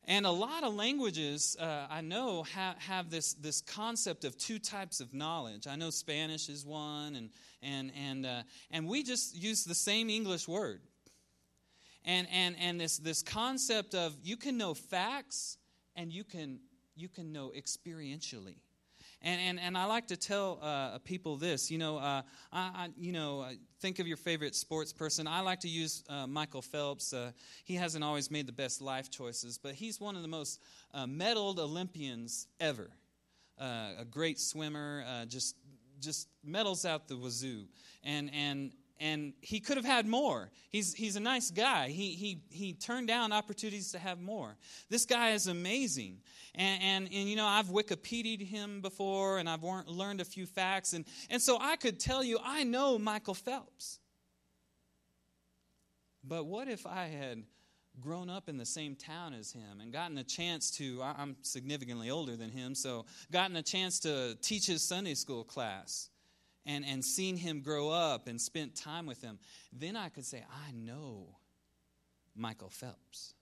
And 0.04 0.24
a 0.24 0.30
lot 0.30 0.64
of 0.64 0.74
languages 0.74 1.54
uh, 1.60 1.86
I 1.90 2.00
know 2.00 2.44
have, 2.44 2.78
have 2.78 3.10
this, 3.10 3.34
this 3.34 3.60
concept 3.60 4.24
of 4.24 4.38
two 4.38 4.58
types 4.58 5.00
of 5.00 5.12
knowledge. 5.12 5.66
I 5.66 5.76
know 5.76 5.90
Spanish 5.90 6.48
is 6.48 6.64
one, 6.64 7.16
and, 7.16 7.30
and, 7.62 7.92
and, 7.94 8.24
uh, 8.24 8.42
and 8.70 8.86
we 8.86 9.02
just 9.02 9.36
use 9.36 9.64
the 9.64 9.74
same 9.74 10.08
English 10.08 10.48
word 10.48 10.80
and 12.06 12.26
and 12.32 12.56
and 12.58 12.80
this 12.80 12.96
this 12.98 13.22
concept 13.22 13.94
of 13.94 14.16
you 14.22 14.36
can 14.36 14.56
know 14.56 14.72
facts 14.72 15.58
and 15.94 16.10
you 16.10 16.24
can 16.24 16.60
you 16.94 17.08
can 17.08 17.32
know 17.32 17.52
experientially 17.54 18.56
and, 19.22 19.40
and, 19.40 19.60
and 19.60 19.78
I 19.78 19.86
like 19.86 20.06
to 20.08 20.16
tell 20.16 20.58
uh, 20.62 20.98
people 20.98 21.36
this, 21.36 21.70
you 21.70 21.78
know, 21.78 21.96
uh, 21.98 22.22
I, 22.52 22.60
I, 22.60 22.88
you 22.96 23.12
know, 23.12 23.40
uh, 23.40 23.52
think 23.80 23.98
of 23.98 24.06
your 24.06 24.16
favorite 24.16 24.54
sports 24.54 24.92
person. 24.92 25.26
I 25.26 25.40
like 25.40 25.60
to 25.60 25.68
use 25.68 26.04
uh, 26.08 26.26
Michael 26.26 26.62
Phelps. 26.62 27.12
Uh, 27.12 27.32
he 27.64 27.74
hasn't 27.74 28.04
always 28.04 28.30
made 28.30 28.46
the 28.46 28.52
best 28.52 28.80
life 28.80 29.10
choices, 29.10 29.58
but 29.58 29.74
he's 29.74 30.00
one 30.00 30.16
of 30.16 30.22
the 30.22 30.28
most 30.28 30.60
uh, 30.92 31.06
medaled 31.06 31.58
Olympians 31.58 32.46
ever. 32.60 32.90
a 33.58 34.04
great 34.08 34.38
swimmer, 34.38 35.04
just 35.28 35.56
just 35.98 36.28
medals 36.44 36.84
out 36.84 37.08
the 37.08 37.16
wazoo, 37.16 37.66
and 38.04 38.30
and 38.34 38.72
and 38.98 39.32
he 39.40 39.60
could 39.60 39.76
have 39.76 39.86
had 39.86 40.06
more. 40.06 40.50
He's, 40.70 40.94
he's 40.94 41.16
a 41.16 41.20
nice 41.20 41.50
guy. 41.50 41.88
He, 41.88 42.10
he, 42.10 42.40
he 42.50 42.72
turned 42.72 43.08
down 43.08 43.32
opportunities 43.32 43.92
to 43.92 43.98
have 43.98 44.20
more. 44.20 44.56
This 44.88 45.04
guy 45.04 45.30
is 45.30 45.46
amazing. 45.46 46.18
And, 46.54 46.82
and, 46.82 47.04
and 47.12 47.28
you 47.28 47.36
know, 47.36 47.46
I've 47.46 47.66
Wikipedia'd 47.66 48.40
him 48.40 48.80
before 48.80 49.38
and 49.38 49.48
I've 49.48 49.62
learned 49.62 50.20
a 50.20 50.24
few 50.24 50.46
facts. 50.46 50.92
And, 50.92 51.04
and 51.30 51.40
so 51.40 51.58
I 51.60 51.76
could 51.76 52.00
tell 52.00 52.24
you, 52.24 52.38
I 52.42 52.64
know 52.64 52.98
Michael 52.98 53.34
Phelps. 53.34 53.98
But 56.24 56.46
what 56.46 56.68
if 56.68 56.86
I 56.86 57.06
had 57.06 57.42
grown 58.00 58.28
up 58.28 58.48
in 58.48 58.56
the 58.56 58.66
same 58.66 58.94
town 58.94 59.32
as 59.32 59.52
him 59.52 59.80
and 59.80 59.92
gotten 59.92 60.18
a 60.18 60.24
chance 60.24 60.70
to, 60.72 61.02
I'm 61.02 61.36
significantly 61.42 62.10
older 62.10 62.36
than 62.36 62.50
him, 62.50 62.74
so 62.74 63.06
gotten 63.30 63.56
a 63.56 63.62
chance 63.62 64.00
to 64.00 64.36
teach 64.42 64.66
his 64.66 64.82
Sunday 64.82 65.14
school 65.14 65.44
class? 65.44 66.10
And, 66.66 66.84
and 66.84 67.04
seen 67.04 67.36
him 67.36 67.60
grow 67.60 67.88
up 67.90 68.28
and 68.28 68.40
spent 68.40 68.74
time 68.74 69.06
with 69.06 69.22
him, 69.22 69.38
then 69.72 69.96
I 69.96 70.08
could 70.08 70.24
say, 70.24 70.44
I 70.50 70.72
know 70.72 71.36
Michael 72.34 72.70
Phelps. 72.70 73.34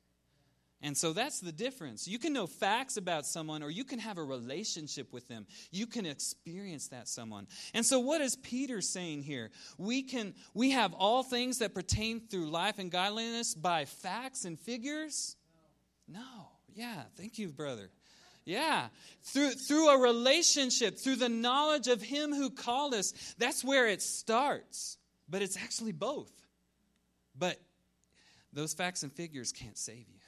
And 0.84 0.94
so 0.94 1.14
that's 1.14 1.40
the 1.40 1.50
difference. 1.50 2.06
You 2.06 2.18
can 2.18 2.34
know 2.34 2.46
facts 2.46 2.98
about 2.98 3.24
someone 3.24 3.62
or 3.62 3.70
you 3.70 3.84
can 3.84 3.98
have 3.98 4.18
a 4.18 4.22
relationship 4.22 5.14
with 5.14 5.26
them. 5.28 5.46
You 5.70 5.86
can 5.86 6.04
experience 6.04 6.88
that 6.88 7.08
someone. 7.08 7.46
And 7.72 7.86
so 7.86 8.00
what 8.00 8.20
is 8.20 8.36
Peter 8.36 8.82
saying 8.82 9.22
here? 9.22 9.50
We 9.78 10.02
can 10.02 10.34
we 10.52 10.72
have 10.72 10.92
all 10.92 11.22
things 11.22 11.58
that 11.58 11.74
pertain 11.74 12.20
through 12.20 12.50
life 12.50 12.78
and 12.78 12.90
godliness 12.90 13.54
by 13.54 13.86
facts 13.86 14.44
and 14.44 14.60
figures? 14.60 15.36
No. 16.06 16.20
no. 16.20 16.48
Yeah, 16.74 17.02
thank 17.16 17.38
you, 17.38 17.48
brother. 17.48 17.88
Yeah. 18.44 18.88
Through, 19.22 19.52
through 19.52 19.88
a 19.88 19.98
relationship, 19.98 20.98
through 20.98 21.16
the 21.16 21.28
knowledge 21.28 21.88
of 21.88 22.02
Him 22.02 22.34
who 22.34 22.50
called 22.50 22.94
us, 22.94 23.12
that's 23.38 23.64
where 23.64 23.88
it 23.88 24.02
starts. 24.02 24.98
But 25.28 25.42
it's 25.42 25.56
actually 25.56 25.92
both. 25.92 26.32
But 27.36 27.60
those 28.52 28.74
facts 28.74 29.02
and 29.02 29.12
figures 29.12 29.52
can't 29.52 29.78
save 29.78 30.06
you. 30.08 30.20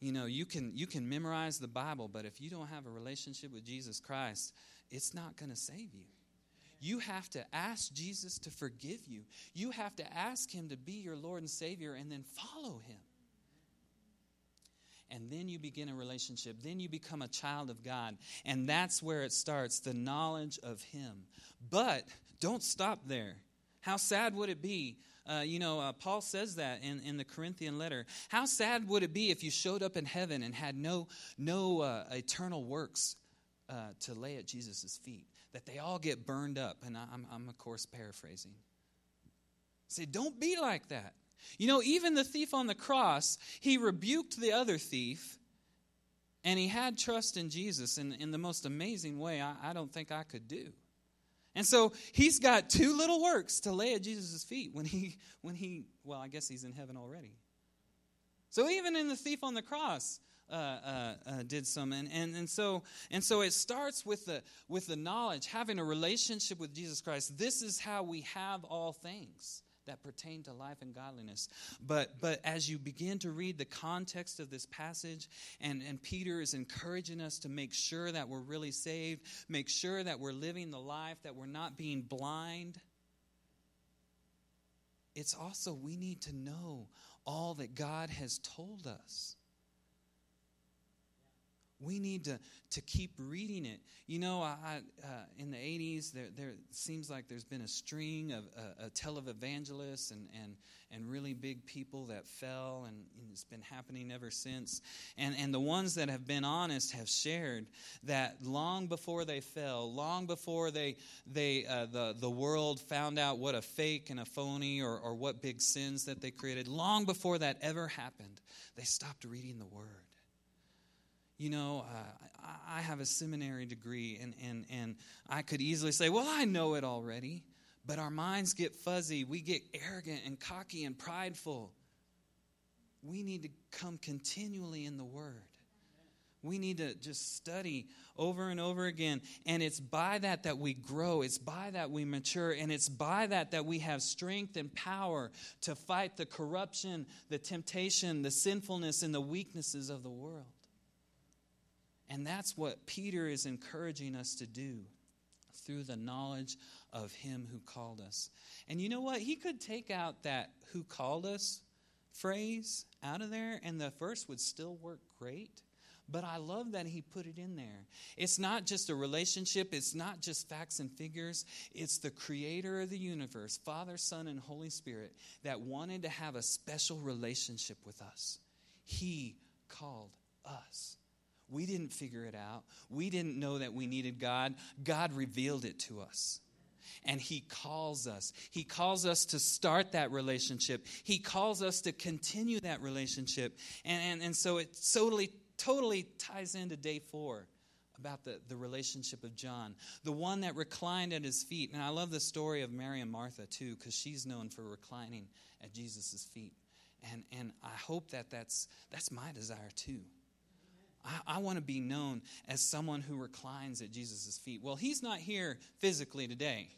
You 0.00 0.12
know, 0.12 0.26
you 0.26 0.44
can, 0.44 0.72
you 0.74 0.86
can 0.86 1.08
memorize 1.08 1.58
the 1.58 1.68
Bible, 1.68 2.08
but 2.08 2.26
if 2.26 2.40
you 2.40 2.50
don't 2.50 2.66
have 2.66 2.86
a 2.86 2.90
relationship 2.90 3.52
with 3.52 3.64
Jesus 3.64 3.98
Christ, 3.98 4.52
it's 4.90 5.14
not 5.14 5.36
going 5.36 5.50
to 5.50 5.56
save 5.56 5.94
you. 5.94 6.04
You 6.78 6.98
have 6.98 7.30
to 7.30 7.44
ask 7.54 7.92
Jesus 7.94 8.38
to 8.40 8.50
forgive 8.50 9.06
you. 9.06 9.22
You 9.54 9.70
have 9.70 9.96
to 9.96 10.16
ask 10.16 10.50
Him 10.50 10.68
to 10.68 10.76
be 10.76 10.92
your 10.92 11.16
Lord 11.16 11.40
and 11.40 11.50
Savior 11.50 11.94
and 11.94 12.12
then 12.12 12.24
follow 12.36 12.82
Him 12.86 12.98
and 15.10 15.30
then 15.30 15.48
you 15.48 15.58
begin 15.58 15.88
a 15.88 15.94
relationship. 15.94 16.56
Then 16.62 16.80
you 16.80 16.88
become 16.88 17.22
a 17.22 17.28
child 17.28 17.70
of 17.70 17.82
God. 17.82 18.16
And 18.44 18.68
that's 18.68 19.02
where 19.02 19.22
it 19.22 19.32
starts 19.32 19.80
the 19.80 19.94
knowledge 19.94 20.58
of 20.62 20.82
Him. 20.82 21.24
But 21.70 22.04
don't 22.40 22.62
stop 22.62 23.00
there. 23.06 23.36
How 23.80 23.96
sad 23.96 24.34
would 24.34 24.48
it 24.48 24.60
be? 24.60 24.98
Uh, 25.28 25.42
you 25.44 25.58
know, 25.58 25.80
uh, 25.80 25.92
Paul 25.92 26.20
says 26.20 26.56
that 26.56 26.82
in, 26.82 27.00
in 27.04 27.16
the 27.16 27.24
Corinthian 27.24 27.78
letter. 27.78 28.06
How 28.28 28.46
sad 28.46 28.88
would 28.88 29.02
it 29.02 29.12
be 29.12 29.30
if 29.30 29.42
you 29.42 29.50
showed 29.50 29.82
up 29.82 29.96
in 29.96 30.04
heaven 30.04 30.42
and 30.42 30.54
had 30.54 30.76
no, 30.76 31.08
no 31.36 31.80
uh, 31.80 32.04
eternal 32.12 32.64
works 32.64 33.16
uh, 33.68 33.90
to 34.00 34.14
lay 34.14 34.36
at 34.36 34.46
Jesus' 34.46 34.98
feet? 35.02 35.26
That 35.52 35.66
they 35.66 35.78
all 35.78 35.98
get 35.98 36.26
burned 36.26 36.58
up. 36.58 36.78
And 36.84 36.96
I'm, 36.96 37.26
I'm 37.32 37.48
of 37.48 37.58
course, 37.58 37.86
paraphrasing. 37.86 38.54
Say, 39.88 40.04
don't 40.04 40.38
be 40.38 40.56
like 40.60 40.88
that. 40.88 41.14
You 41.58 41.68
know, 41.68 41.82
even 41.82 42.14
the 42.14 42.24
thief 42.24 42.54
on 42.54 42.66
the 42.66 42.74
cross, 42.74 43.38
he 43.60 43.78
rebuked 43.78 44.38
the 44.40 44.52
other 44.52 44.78
thief 44.78 45.38
and 46.44 46.58
he 46.58 46.68
had 46.68 46.96
trust 46.96 47.36
in 47.36 47.50
Jesus 47.50 47.98
in, 47.98 48.12
in 48.12 48.30
the 48.30 48.38
most 48.38 48.66
amazing 48.66 49.18
way 49.18 49.40
I, 49.40 49.54
I 49.62 49.72
don't 49.72 49.92
think 49.92 50.12
I 50.12 50.22
could 50.22 50.46
do. 50.46 50.72
And 51.56 51.66
so 51.66 51.92
he's 52.12 52.38
got 52.38 52.68
two 52.68 52.96
little 52.96 53.22
works 53.22 53.60
to 53.60 53.72
lay 53.72 53.94
at 53.94 54.02
Jesus' 54.02 54.44
feet 54.44 54.70
when 54.72 54.84
he, 54.84 55.16
when 55.40 55.54
he, 55.54 55.86
well, 56.04 56.20
I 56.20 56.28
guess 56.28 56.46
he's 56.46 56.64
in 56.64 56.72
heaven 56.72 56.96
already. 56.96 57.32
So 58.50 58.68
even 58.68 58.94
in 58.94 59.08
the 59.08 59.16
thief 59.16 59.40
on 59.42 59.54
the 59.54 59.62
cross, 59.62 60.20
uh, 60.48 60.54
uh, 60.54 61.14
uh, 61.26 61.42
did 61.44 61.66
some, 61.66 61.92
and, 61.92 62.08
and, 62.12 62.36
and 62.36 62.48
so 62.48 62.84
and 63.10 63.24
so 63.24 63.40
it 63.40 63.52
starts 63.52 64.06
with 64.06 64.26
the 64.26 64.42
with 64.68 64.86
the 64.86 64.94
knowledge, 64.94 65.46
having 65.46 65.80
a 65.80 65.84
relationship 65.84 66.60
with 66.60 66.72
Jesus 66.72 67.00
Christ. 67.00 67.36
This 67.36 67.62
is 67.62 67.80
how 67.80 68.04
we 68.04 68.20
have 68.32 68.62
all 68.62 68.92
things. 68.92 69.64
That 69.86 70.02
pertain 70.02 70.42
to 70.44 70.52
life 70.52 70.78
and 70.82 70.94
godliness. 70.94 71.48
But, 71.84 72.20
but 72.20 72.40
as 72.44 72.68
you 72.68 72.78
begin 72.78 73.18
to 73.20 73.30
read 73.30 73.58
the 73.58 73.64
context 73.64 74.40
of 74.40 74.50
this 74.50 74.66
passage, 74.66 75.28
and, 75.60 75.82
and 75.88 76.02
Peter 76.02 76.40
is 76.40 76.54
encouraging 76.54 77.20
us 77.20 77.38
to 77.40 77.48
make 77.48 77.72
sure 77.72 78.10
that 78.12 78.28
we're 78.28 78.40
really 78.40 78.70
saved, 78.70 79.22
make 79.48 79.68
sure 79.68 80.02
that 80.02 80.20
we're 80.20 80.32
living 80.32 80.70
the 80.70 80.78
life, 80.78 81.16
that 81.22 81.34
we're 81.34 81.46
not 81.46 81.76
being 81.76 82.02
blind. 82.02 82.78
It's 85.14 85.34
also, 85.34 85.72
we 85.72 85.96
need 85.96 86.22
to 86.22 86.36
know 86.36 86.88
all 87.26 87.54
that 87.54 87.74
God 87.74 88.10
has 88.10 88.38
told 88.38 88.86
us 88.86 89.36
we 91.80 91.98
need 91.98 92.24
to, 92.24 92.38
to 92.70 92.80
keep 92.80 93.12
reading 93.18 93.66
it. 93.66 93.80
You 94.06 94.18
know, 94.18 94.40
I, 94.40 94.80
uh, 95.02 95.06
in 95.38 95.50
the 95.50 95.56
80s, 95.56 96.12
there, 96.12 96.28
there 96.34 96.54
seems 96.70 97.10
like 97.10 97.28
there's 97.28 97.44
been 97.44 97.60
a 97.60 97.68
string 97.68 98.32
of 98.32 98.44
uh, 98.56 98.88
televangelists 98.94 100.10
and, 100.10 100.28
and, 100.42 100.56
and 100.90 101.10
really 101.10 101.34
big 101.34 101.66
people 101.66 102.06
that 102.06 102.26
fell, 102.26 102.84
and, 102.86 102.96
and, 103.20 103.30
it's 103.32 103.44
been 103.44 103.62
happening 103.62 104.10
ever 104.10 104.30
since. 104.30 104.80
And, 105.18 105.34
and 105.38 105.52
the 105.52 105.60
ones 105.60 105.96
that 105.96 106.08
have 106.08 106.26
been 106.26 106.44
honest 106.44 106.92
have 106.92 107.08
shared 107.08 107.66
that 108.04 108.36
long 108.42 108.86
before 108.86 109.26
they 109.26 109.40
fell, 109.40 109.92
long 109.92 110.26
before 110.26 110.70
they, 110.70 110.96
they, 111.26 111.66
uh, 111.66 111.86
the, 111.86 112.14
the 112.18 112.30
world 112.30 112.80
found 112.80 113.18
out 113.18 113.38
what 113.38 113.54
a 113.54 113.60
fake 113.60 114.08
and 114.08 114.20
a 114.20 114.24
phony 114.24 114.80
or, 114.80 114.98
or 114.98 115.14
what 115.14 115.42
big 115.42 115.60
sins 115.60 116.06
that 116.06 116.22
they 116.22 116.30
created, 116.30 116.66
long 116.68 117.04
before 117.04 117.36
that 117.38 117.58
ever 117.60 117.88
happened, 117.88 118.40
they 118.76 118.84
stopped 118.84 119.24
reading 119.24 119.58
the 119.58 119.66
Word 119.66 120.05
you 121.38 121.50
know, 121.50 121.84
uh, 121.90 122.48
I 122.68 122.80
have 122.80 123.00
a 123.00 123.06
seminary 123.06 123.66
degree, 123.66 124.18
and, 124.20 124.34
and, 124.42 124.64
and 124.70 124.96
I 125.28 125.42
could 125.42 125.60
easily 125.60 125.92
say, 125.92 126.08
well, 126.08 126.26
I 126.28 126.44
know 126.44 126.74
it 126.74 126.84
already. 126.84 127.44
But 127.86 128.00
our 128.00 128.10
minds 128.10 128.52
get 128.52 128.74
fuzzy. 128.74 129.22
We 129.22 129.40
get 129.40 129.62
arrogant 129.72 130.22
and 130.26 130.40
cocky 130.40 130.84
and 130.84 130.98
prideful. 130.98 131.70
We 133.02 133.22
need 133.22 133.44
to 133.44 133.48
come 133.70 133.98
continually 133.98 134.84
in 134.84 134.96
the 134.96 135.04
Word. 135.04 135.44
We 136.42 136.58
need 136.58 136.78
to 136.78 136.94
just 136.94 137.36
study 137.36 137.86
over 138.16 138.50
and 138.50 138.60
over 138.60 138.86
again. 138.86 139.20
And 139.46 139.62
it's 139.62 139.80
by 139.80 140.18
that 140.18 140.44
that 140.44 140.58
we 140.58 140.74
grow. 140.74 141.22
It's 141.22 141.38
by 141.38 141.70
that 141.72 141.90
we 141.90 142.04
mature. 142.04 142.52
And 142.52 142.72
it's 142.72 142.88
by 142.88 143.26
that 143.28 143.52
that 143.52 143.64
we 143.64 143.80
have 143.80 144.02
strength 144.02 144.56
and 144.56 144.72
power 144.74 145.30
to 145.62 145.74
fight 145.74 146.16
the 146.16 146.26
corruption, 146.26 147.06
the 147.30 147.38
temptation, 147.38 148.22
the 148.22 148.30
sinfulness, 148.30 149.02
and 149.02 149.14
the 149.14 149.20
weaknesses 149.20 149.90
of 149.90 150.02
the 150.02 150.10
world. 150.10 150.46
And 152.08 152.26
that's 152.26 152.56
what 152.56 152.86
Peter 152.86 153.26
is 153.28 153.46
encouraging 153.46 154.14
us 154.14 154.36
to 154.36 154.46
do 154.46 154.80
through 155.64 155.82
the 155.82 155.96
knowledge 155.96 156.56
of 156.92 157.12
him 157.12 157.48
who 157.50 157.58
called 157.60 158.00
us. 158.00 158.30
And 158.68 158.80
you 158.80 158.88
know 158.88 159.00
what? 159.00 159.20
He 159.20 159.36
could 159.36 159.60
take 159.60 159.90
out 159.90 160.22
that 160.22 160.50
who 160.72 160.84
called 160.84 161.26
us 161.26 161.60
phrase 162.12 162.84
out 163.02 163.22
of 163.22 163.30
there, 163.30 163.60
and 163.62 163.80
the 163.80 163.92
verse 163.98 164.28
would 164.28 164.40
still 164.40 164.76
work 164.76 165.00
great. 165.18 165.62
But 166.08 166.22
I 166.22 166.36
love 166.36 166.72
that 166.72 166.86
he 166.86 167.02
put 167.02 167.26
it 167.26 167.36
in 167.36 167.56
there. 167.56 167.86
It's 168.16 168.38
not 168.38 168.64
just 168.64 168.90
a 168.90 168.94
relationship, 168.94 169.74
it's 169.74 169.94
not 169.94 170.20
just 170.20 170.48
facts 170.48 170.78
and 170.78 170.90
figures. 170.92 171.44
It's 171.74 171.98
the 171.98 172.10
creator 172.10 172.80
of 172.80 172.90
the 172.90 172.98
universe, 172.98 173.58
Father, 173.64 173.96
Son, 173.98 174.28
and 174.28 174.38
Holy 174.38 174.70
Spirit, 174.70 175.12
that 175.42 175.60
wanted 175.60 176.02
to 176.04 176.08
have 176.08 176.36
a 176.36 176.42
special 176.42 176.98
relationship 176.98 177.78
with 177.84 178.00
us. 178.02 178.38
He 178.84 179.36
called 179.68 180.10
us. 180.44 180.96
We 181.48 181.66
didn't 181.66 181.92
figure 181.92 182.24
it 182.24 182.34
out. 182.34 182.64
We 182.90 183.10
didn't 183.10 183.38
know 183.38 183.58
that 183.58 183.72
we 183.72 183.86
needed 183.86 184.18
God. 184.18 184.54
God 184.82 185.12
revealed 185.12 185.64
it 185.64 185.78
to 185.80 186.00
us. 186.00 186.40
And 187.04 187.20
He 187.20 187.40
calls 187.40 188.06
us. 188.06 188.32
He 188.50 188.64
calls 188.64 189.06
us 189.06 189.26
to 189.26 189.38
start 189.38 189.92
that 189.92 190.10
relationship. 190.10 190.86
He 191.04 191.18
calls 191.18 191.62
us 191.62 191.82
to 191.82 191.92
continue 191.92 192.60
that 192.60 192.80
relationship. 192.82 193.56
And, 193.84 194.02
and, 194.02 194.22
and 194.22 194.36
so 194.36 194.58
it 194.58 194.76
totally, 194.92 195.30
totally 195.56 196.06
ties 196.18 196.54
into 196.54 196.76
day 196.76 197.00
four 197.10 197.46
about 197.98 198.24
the, 198.24 198.38
the 198.48 198.56
relationship 198.56 199.24
of 199.24 199.34
John, 199.36 199.74
the 200.04 200.12
one 200.12 200.42
that 200.42 200.54
reclined 200.54 201.12
at 201.12 201.24
his 201.24 201.42
feet. 201.42 201.72
And 201.72 201.82
I 201.82 201.88
love 201.88 202.10
the 202.10 202.20
story 202.20 202.62
of 202.62 202.70
Mary 202.72 203.00
and 203.00 203.10
Martha 203.10 203.46
too, 203.46 203.74
because 203.76 203.94
she's 203.94 204.26
known 204.26 204.48
for 204.48 204.62
reclining 204.62 205.28
at 205.62 205.72
Jesus' 205.72 206.28
feet. 206.32 206.52
And, 207.12 207.22
and 207.38 207.52
I 207.62 207.74
hope 207.76 208.10
that 208.10 208.30
that's, 208.30 208.68
that's 208.90 209.10
my 209.10 209.32
desire 209.32 209.70
too. 209.76 210.00
I, 211.06 211.36
I 211.36 211.38
want 211.38 211.56
to 211.56 211.62
be 211.62 211.80
known 211.80 212.22
as 212.48 212.60
someone 212.60 213.00
who 213.00 213.16
reclines 213.16 213.80
at 213.80 213.92
Jesus' 213.92 214.38
feet. 214.38 214.60
Well, 214.62 214.76
he's 214.76 215.02
not 215.02 215.18
here 215.18 215.58
physically 215.78 216.26
today, 216.26 216.68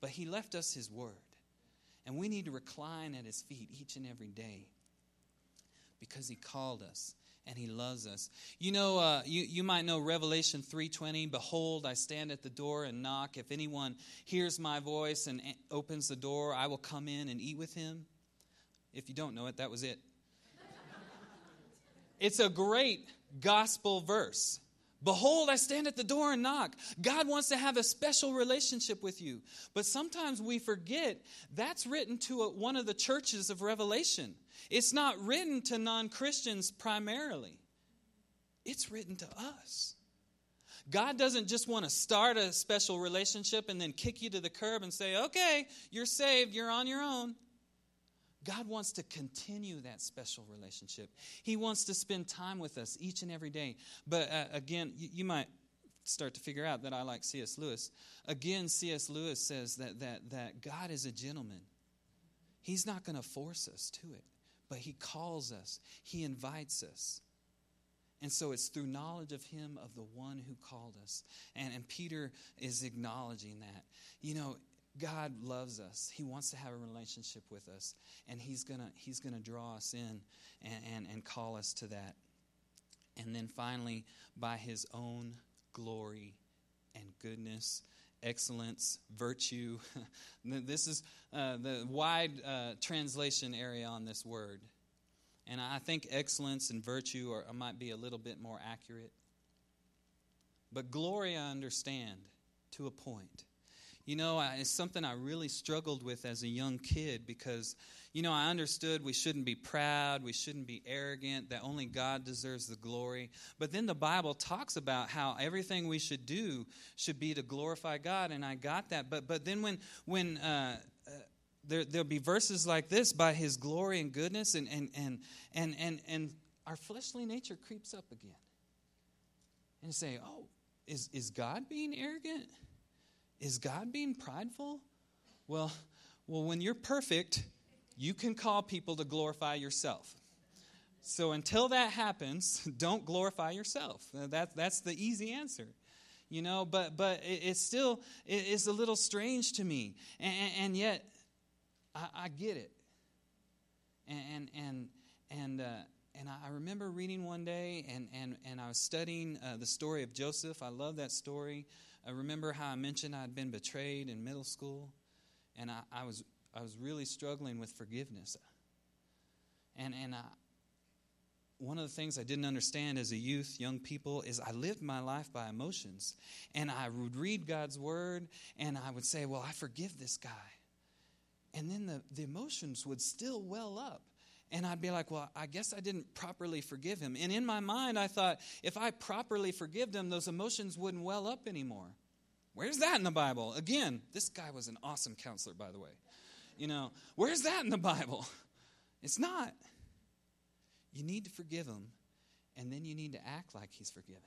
but 0.00 0.10
he 0.10 0.24
left 0.24 0.54
us 0.54 0.72
his 0.72 0.90
word. 0.90 1.12
And 2.06 2.16
we 2.16 2.28
need 2.28 2.44
to 2.44 2.52
recline 2.52 3.14
at 3.14 3.24
his 3.24 3.42
feet 3.42 3.68
each 3.80 3.96
and 3.96 4.06
every 4.06 4.30
day 4.30 4.66
because 6.00 6.28
he 6.28 6.36
called 6.36 6.82
us 6.82 7.14
and 7.46 7.56
he 7.56 7.66
loves 7.66 8.06
us 8.06 8.28
you 8.58 8.72
know 8.72 8.98
uh, 8.98 9.22
you, 9.24 9.42
you 9.42 9.62
might 9.62 9.84
know 9.84 9.98
revelation 9.98 10.62
3.20 10.62 11.30
behold 11.30 11.86
i 11.86 11.94
stand 11.94 12.32
at 12.32 12.42
the 12.42 12.50
door 12.50 12.84
and 12.84 13.02
knock 13.02 13.36
if 13.36 13.50
anyone 13.50 13.94
hears 14.24 14.58
my 14.58 14.80
voice 14.80 15.26
and 15.26 15.40
opens 15.70 16.08
the 16.08 16.16
door 16.16 16.54
i 16.54 16.66
will 16.66 16.78
come 16.78 17.08
in 17.08 17.28
and 17.28 17.40
eat 17.40 17.56
with 17.56 17.72
him 17.74 18.04
if 18.92 19.08
you 19.08 19.14
don't 19.14 19.34
know 19.34 19.46
it 19.46 19.56
that 19.56 19.70
was 19.70 19.82
it 19.82 19.98
it's 22.20 22.40
a 22.40 22.48
great 22.48 23.00
gospel 23.40 24.00
verse. 24.00 24.60
Behold, 25.02 25.50
I 25.50 25.56
stand 25.56 25.86
at 25.86 25.96
the 25.96 26.04
door 26.04 26.32
and 26.32 26.42
knock. 26.42 26.74
God 27.00 27.28
wants 27.28 27.48
to 27.50 27.56
have 27.56 27.76
a 27.76 27.82
special 27.82 28.32
relationship 28.32 29.02
with 29.02 29.20
you. 29.20 29.40
But 29.74 29.86
sometimes 29.86 30.40
we 30.40 30.58
forget 30.58 31.20
that's 31.54 31.86
written 31.86 32.18
to 32.20 32.42
a, 32.42 32.50
one 32.50 32.76
of 32.76 32.86
the 32.86 32.94
churches 32.94 33.50
of 33.50 33.62
Revelation. 33.62 34.34
It's 34.70 34.92
not 34.92 35.20
written 35.20 35.62
to 35.62 35.78
non 35.78 36.08
Christians 36.08 36.70
primarily, 36.70 37.58
it's 38.64 38.90
written 38.90 39.16
to 39.16 39.28
us. 39.38 39.94
God 40.88 41.18
doesn't 41.18 41.48
just 41.48 41.68
want 41.68 41.84
to 41.84 41.90
start 41.90 42.36
a 42.36 42.52
special 42.52 43.00
relationship 43.00 43.68
and 43.68 43.80
then 43.80 43.92
kick 43.92 44.22
you 44.22 44.30
to 44.30 44.40
the 44.40 44.50
curb 44.50 44.84
and 44.84 44.94
say, 44.94 45.16
okay, 45.16 45.66
you're 45.90 46.06
saved, 46.06 46.54
you're 46.54 46.70
on 46.70 46.86
your 46.86 47.02
own. 47.02 47.34
God 48.46 48.68
wants 48.68 48.92
to 48.92 49.02
continue 49.02 49.80
that 49.80 50.00
special 50.00 50.44
relationship. 50.48 51.10
He 51.42 51.56
wants 51.56 51.84
to 51.84 51.94
spend 51.94 52.28
time 52.28 52.58
with 52.58 52.78
us 52.78 52.96
each 53.00 53.22
and 53.22 53.32
every 53.32 53.50
day. 53.50 53.76
But 54.06 54.30
uh, 54.30 54.44
again, 54.52 54.92
you, 54.96 55.08
you, 55.12 55.24
might 55.24 55.48
start 56.04 56.34
to 56.34 56.40
figure 56.40 56.64
out 56.64 56.82
that 56.82 56.92
I 56.92 57.02
like 57.02 57.24
C.S. 57.24 57.58
Lewis. 57.58 57.90
Again, 58.26 58.68
C.S. 58.68 59.10
Lewis 59.10 59.40
says 59.40 59.76
that, 59.76 59.98
that, 60.00 60.30
that 60.30 60.60
God 60.62 60.90
is 60.90 61.06
a 61.06 61.12
gentleman. 61.12 61.60
He's 62.62 62.86
not 62.86 63.04
going 63.04 63.16
to 63.16 63.22
force 63.22 63.68
us 63.72 63.90
to 64.02 64.08
it, 64.12 64.24
but 64.68 64.78
He 64.78 64.92
calls 64.92 65.52
us, 65.52 65.80
He 66.02 66.22
invites 66.22 66.82
us. 66.82 67.20
And 68.22 68.32
so 68.32 68.52
it's 68.52 68.68
through 68.68 68.86
knowledge 68.86 69.32
of 69.32 69.44
Him, 69.44 69.78
of 69.82 69.94
the 69.94 70.06
one 70.14 70.42
who 70.46 70.56
called 70.68 70.94
us. 71.02 71.22
And, 71.54 71.74
and 71.74 71.86
Peter 71.86 72.32
is 72.58 72.82
acknowledging 72.82 73.60
that. 73.60 73.84
You 74.20 74.34
know, 74.34 74.56
God 74.98 75.32
loves 75.42 75.80
us. 75.80 76.10
He 76.14 76.24
wants 76.24 76.50
to 76.50 76.56
have 76.56 76.72
a 76.72 76.76
relationship 76.76 77.42
with 77.50 77.68
us. 77.68 77.94
And 78.28 78.40
He's 78.40 78.64
going 78.64 78.80
to 78.80 78.86
he's 78.94 79.20
gonna 79.20 79.38
draw 79.38 79.76
us 79.76 79.94
in 79.94 80.20
and, 80.62 80.84
and, 80.94 81.06
and 81.12 81.24
call 81.24 81.56
us 81.56 81.72
to 81.74 81.86
that. 81.88 82.14
And 83.16 83.34
then 83.34 83.48
finally, 83.48 84.04
by 84.36 84.56
His 84.56 84.86
own 84.92 85.34
glory 85.72 86.34
and 86.94 87.04
goodness, 87.20 87.82
excellence, 88.22 88.98
virtue. 89.16 89.78
this 90.44 90.86
is 90.86 91.02
uh, 91.32 91.56
the 91.58 91.86
wide 91.88 92.32
uh, 92.44 92.72
translation 92.80 93.54
area 93.54 93.86
on 93.86 94.04
this 94.04 94.24
word. 94.24 94.60
And 95.46 95.60
I 95.60 95.78
think 95.78 96.08
excellence 96.10 96.70
and 96.70 96.84
virtue 96.84 97.30
are, 97.30 97.44
might 97.52 97.78
be 97.78 97.90
a 97.90 97.96
little 97.96 98.18
bit 98.18 98.40
more 98.40 98.58
accurate. 98.68 99.12
But 100.72 100.90
glory, 100.90 101.36
I 101.36 101.50
understand 101.50 102.18
to 102.72 102.86
a 102.86 102.90
point. 102.90 103.44
You 104.06 104.14
know, 104.14 104.40
it's 104.56 104.70
something 104.70 105.04
I 105.04 105.14
really 105.14 105.48
struggled 105.48 106.04
with 106.04 106.24
as 106.24 106.44
a 106.44 106.46
young 106.46 106.78
kid 106.78 107.26
because, 107.26 107.74
you 108.12 108.22
know, 108.22 108.32
I 108.32 108.50
understood 108.50 109.02
we 109.04 109.12
shouldn't 109.12 109.44
be 109.44 109.56
proud, 109.56 110.22
we 110.22 110.32
shouldn't 110.32 110.68
be 110.68 110.80
arrogant, 110.86 111.50
that 111.50 111.62
only 111.64 111.86
God 111.86 112.24
deserves 112.24 112.68
the 112.68 112.76
glory. 112.76 113.30
But 113.58 113.72
then 113.72 113.86
the 113.86 113.96
Bible 113.96 114.34
talks 114.34 114.76
about 114.76 115.10
how 115.10 115.36
everything 115.40 115.88
we 115.88 115.98
should 115.98 116.24
do 116.24 116.66
should 116.94 117.18
be 117.18 117.34
to 117.34 117.42
glorify 117.42 117.98
God, 117.98 118.30
and 118.30 118.44
I 118.44 118.54
got 118.54 118.90
that. 118.90 119.10
But 119.10 119.26
but 119.26 119.44
then 119.44 119.60
when 119.60 119.78
when 120.04 120.38
uh, 120.38 120.76
uh, 121.08 121.10
there 121.66 121.84
there'll 121.84 122.04
be 122.06 122.18
verses 122.18 122.64
like 122.64 122.88
this 122.88 123.12
by 123.12 123.32
His 123.32 123.56
glory 123.56 123.98
and 123.98 124.12
goodness, 124.12 124.54
and 124.54 124.68
and 124.70 124.88
and 124.96 125.18
and 125.52 125.74
and, 125.80 126.00
and 126.06 126.32
our 126.64 126.76
fleshly 126.76 127.26
nature 127.26 127.58
creeps 127.66 127.92
up 127.92 128.04
again, 128.12 128.38
and 129.82 129.92
say, 129.92 130.20
oh, 130.24 130.46
is 130.86 131.10
is 131.12 131.30
God 131.30 131.68
being 131.68 131.92
arrogant? 131.98 132.44
Is 133.40 133.58
God 133.58 133.92
being 133.92 134.14
prideful? 134.14 134.80
Well, 135.46 135.70
well, 136.26 136.44
when 136.44 136.60
you're 136.60 136.74
perfect, 136.74 137.44
you 137.96 138.14
can 138.14 138.34
call 138.34 138.62
people 138.62 138.96
to 138.96 139.04
glorify 139.04 139.54
yourself. 139.54 140.12
So 141.02 141.32
until 141.32 141.68
that 141.68 141.92
happens, 141.92 142.64
don't 142.76 143.04
glorify 143.04 143.52
yourself. 143.52 144.04
That, 144.12 144.56
that's 144.56 144.80
the 144.80 144.92
easy 144.92 145.32
answer. 145.32 145.68
You 146.28 146.42
know, 146.42 146.64
but 146.64 146.96
but 146.96 147.22
it, 147.22 147.42
it's 147.44 147.60
still 147.60 148.00
it, 148.24 148.46
it's 148.48 148.66
a 148.66 148.72
little 148.72 148.96
strange 148.96 149.52
to 149.52 149.64
me, 149.64 149.94
and, 150.18 150.34
and 150.58 150.76
yet 150.76 151.04
I, 151.96 152.24
I 152.24 152.28
get 152.28 152.56
it. 152.56 152.72
And, 154.08 154.20
and, 154.34 154.50
and, 154.54 154.88
and, 155.30 155.60
uh, 155.60 155.64
and 156.14 156.28
I 156.28 156.50
remember 156.50 156.90
reading 156.90 157.24
one 157.24 157.44
day, 157.44 157.86
and, 157.88 158.08
and, 158.12 158.36
and 158.44 158.60
I 158.60 158.68
was 158.68 158.78
studying 158.78 159.38
uh, 159.44 159.56
the 159.56 159.66
story 159.66 160.02
of 160.02 160.12
Joseph. 160.12 160.62
I 160.62 160.68
love 160.68 160.96
that 160.96 161.10
story. 161.10 161.66
I 162.06 162.12
remember 162.12 162.52
how 162.52 162.68
I 162.68 162.76
mentioned 162.76 163.16
I'd 163.16 163.34
been 163.34 163.50
betrayed 163.50 164.08
in 164.08 164.22
middle 164.22 164.44
school, 164.44 164.90
and 165.58 165.70
I, 165.70 165.80
I 165.92 166.04
was, 166.04 166.22
I 166.54 166.62
was 166.62 166.76
really 166.80 167.04
struggling 167.04 167.58
with 167.58 167.70
forgiveness. 167.70 168.36
And, 169.76 169.92
and 170.00 170.14
I, 170.14 170.22
one 171.58 171.78
of 171.78 171.84
the 171.84 171.94
things 171.94 172.18
I 172.18 172.22
didn't 172.22 172.44
understand 172.44 172.98
as 172.98 173.12
a 173.12 173.16
youth, 173.16 173.56
young 173.58 173.80
people, 173.80 174.22
is 174.22 174.40
I 174.40 174.52
lived 174.52 174.82
my 174.82 175.00
life 175.00 175.32
by 175.32 175.48
emotions. 175.48 176.14
And 176.54 176.70
I 176.70 176.88
would 176.88 177.16
read 177.16 177.46
God's 177.46 177.78
word 177.78 178.28
and 178.58 178.78
I 178.78 178.90
would 178.90 179.04
say, 179.04 179.26
Well, 179.26 179.44
I 179.46 179.52
forgive 179.52 179.98
this 179.98 180.16
guy. 180.16 180.30
And 181.54 181.70
then 181.70 181.86
the, 181.86 182.02
the 182.12 182.22
emotions 182.22 182.86
would 182.86 183.00
still 183.00 183.40
well 183.40 183.78
up. 183.78 184.02
And 184.52 184.64
I'd 184.64 184.80
be 184.80 184.90
like, 184.90 185.10
Well, 185.10 185.28
I 185.34 185.46
guess 185.46 185.74
I 185.76 185.80
didn't 185.80 186.14
properly 186.14 186.60
forgive 186.60 187.00
him. 187.00 187.16
And 187.20 187.32
in 187.32 187.44
my 187.44 187.60
mind, 187.60 187.98
I 187.98 188.06
thought, 188.06 188.38
if 188.62 188.76
I 188.76 188.90
properly 188.90 189.52
forgive 189.52 189.94
him, 189.94 190.10
those 190.10 190.28
emotions 190.28 190.78
wouldn't 190.78 191.02
well 191.02 191.26
up 191.26 191.48
anymore. 191.48 191.88
Where's 192.54 192.78
that 192.78 192.96
in 192.96 193.04
the 193.04 193.10
Bible? 193.10 193.52
Again, 193.54 194.00
this 194.14 194.30
guy 194.30 194.50
was 194.54 194.68
an 194.68 194.78
awesome 194.82 195.14
counselor, 195.14 195.54
by 195.54 195.70
the 195.70 195.78
way. 195.78 195.90
You 196.56 196.68
know, 196.68 196.92
where's 197.14 197.42
that 197.42 197.62
in 197.64 197.70
the 197.70 197.78
Bible? 197.78 198.26
It's 199.02 199.18
not. 199.20 199.52
You 200.92 201.04
need 201.04 201.26
to 201.26 201.30
forgive 201.30 201.66
him, 201.66 201.88
and 202.56 202.72
then 202.72 202.84
you 202.84 202.94
need 202.94 203.12
to 203.12 203.18
act 203.24 203.54
like 203.54 203.68
he's 203.70 203.90
forgiven. 203.90 204.22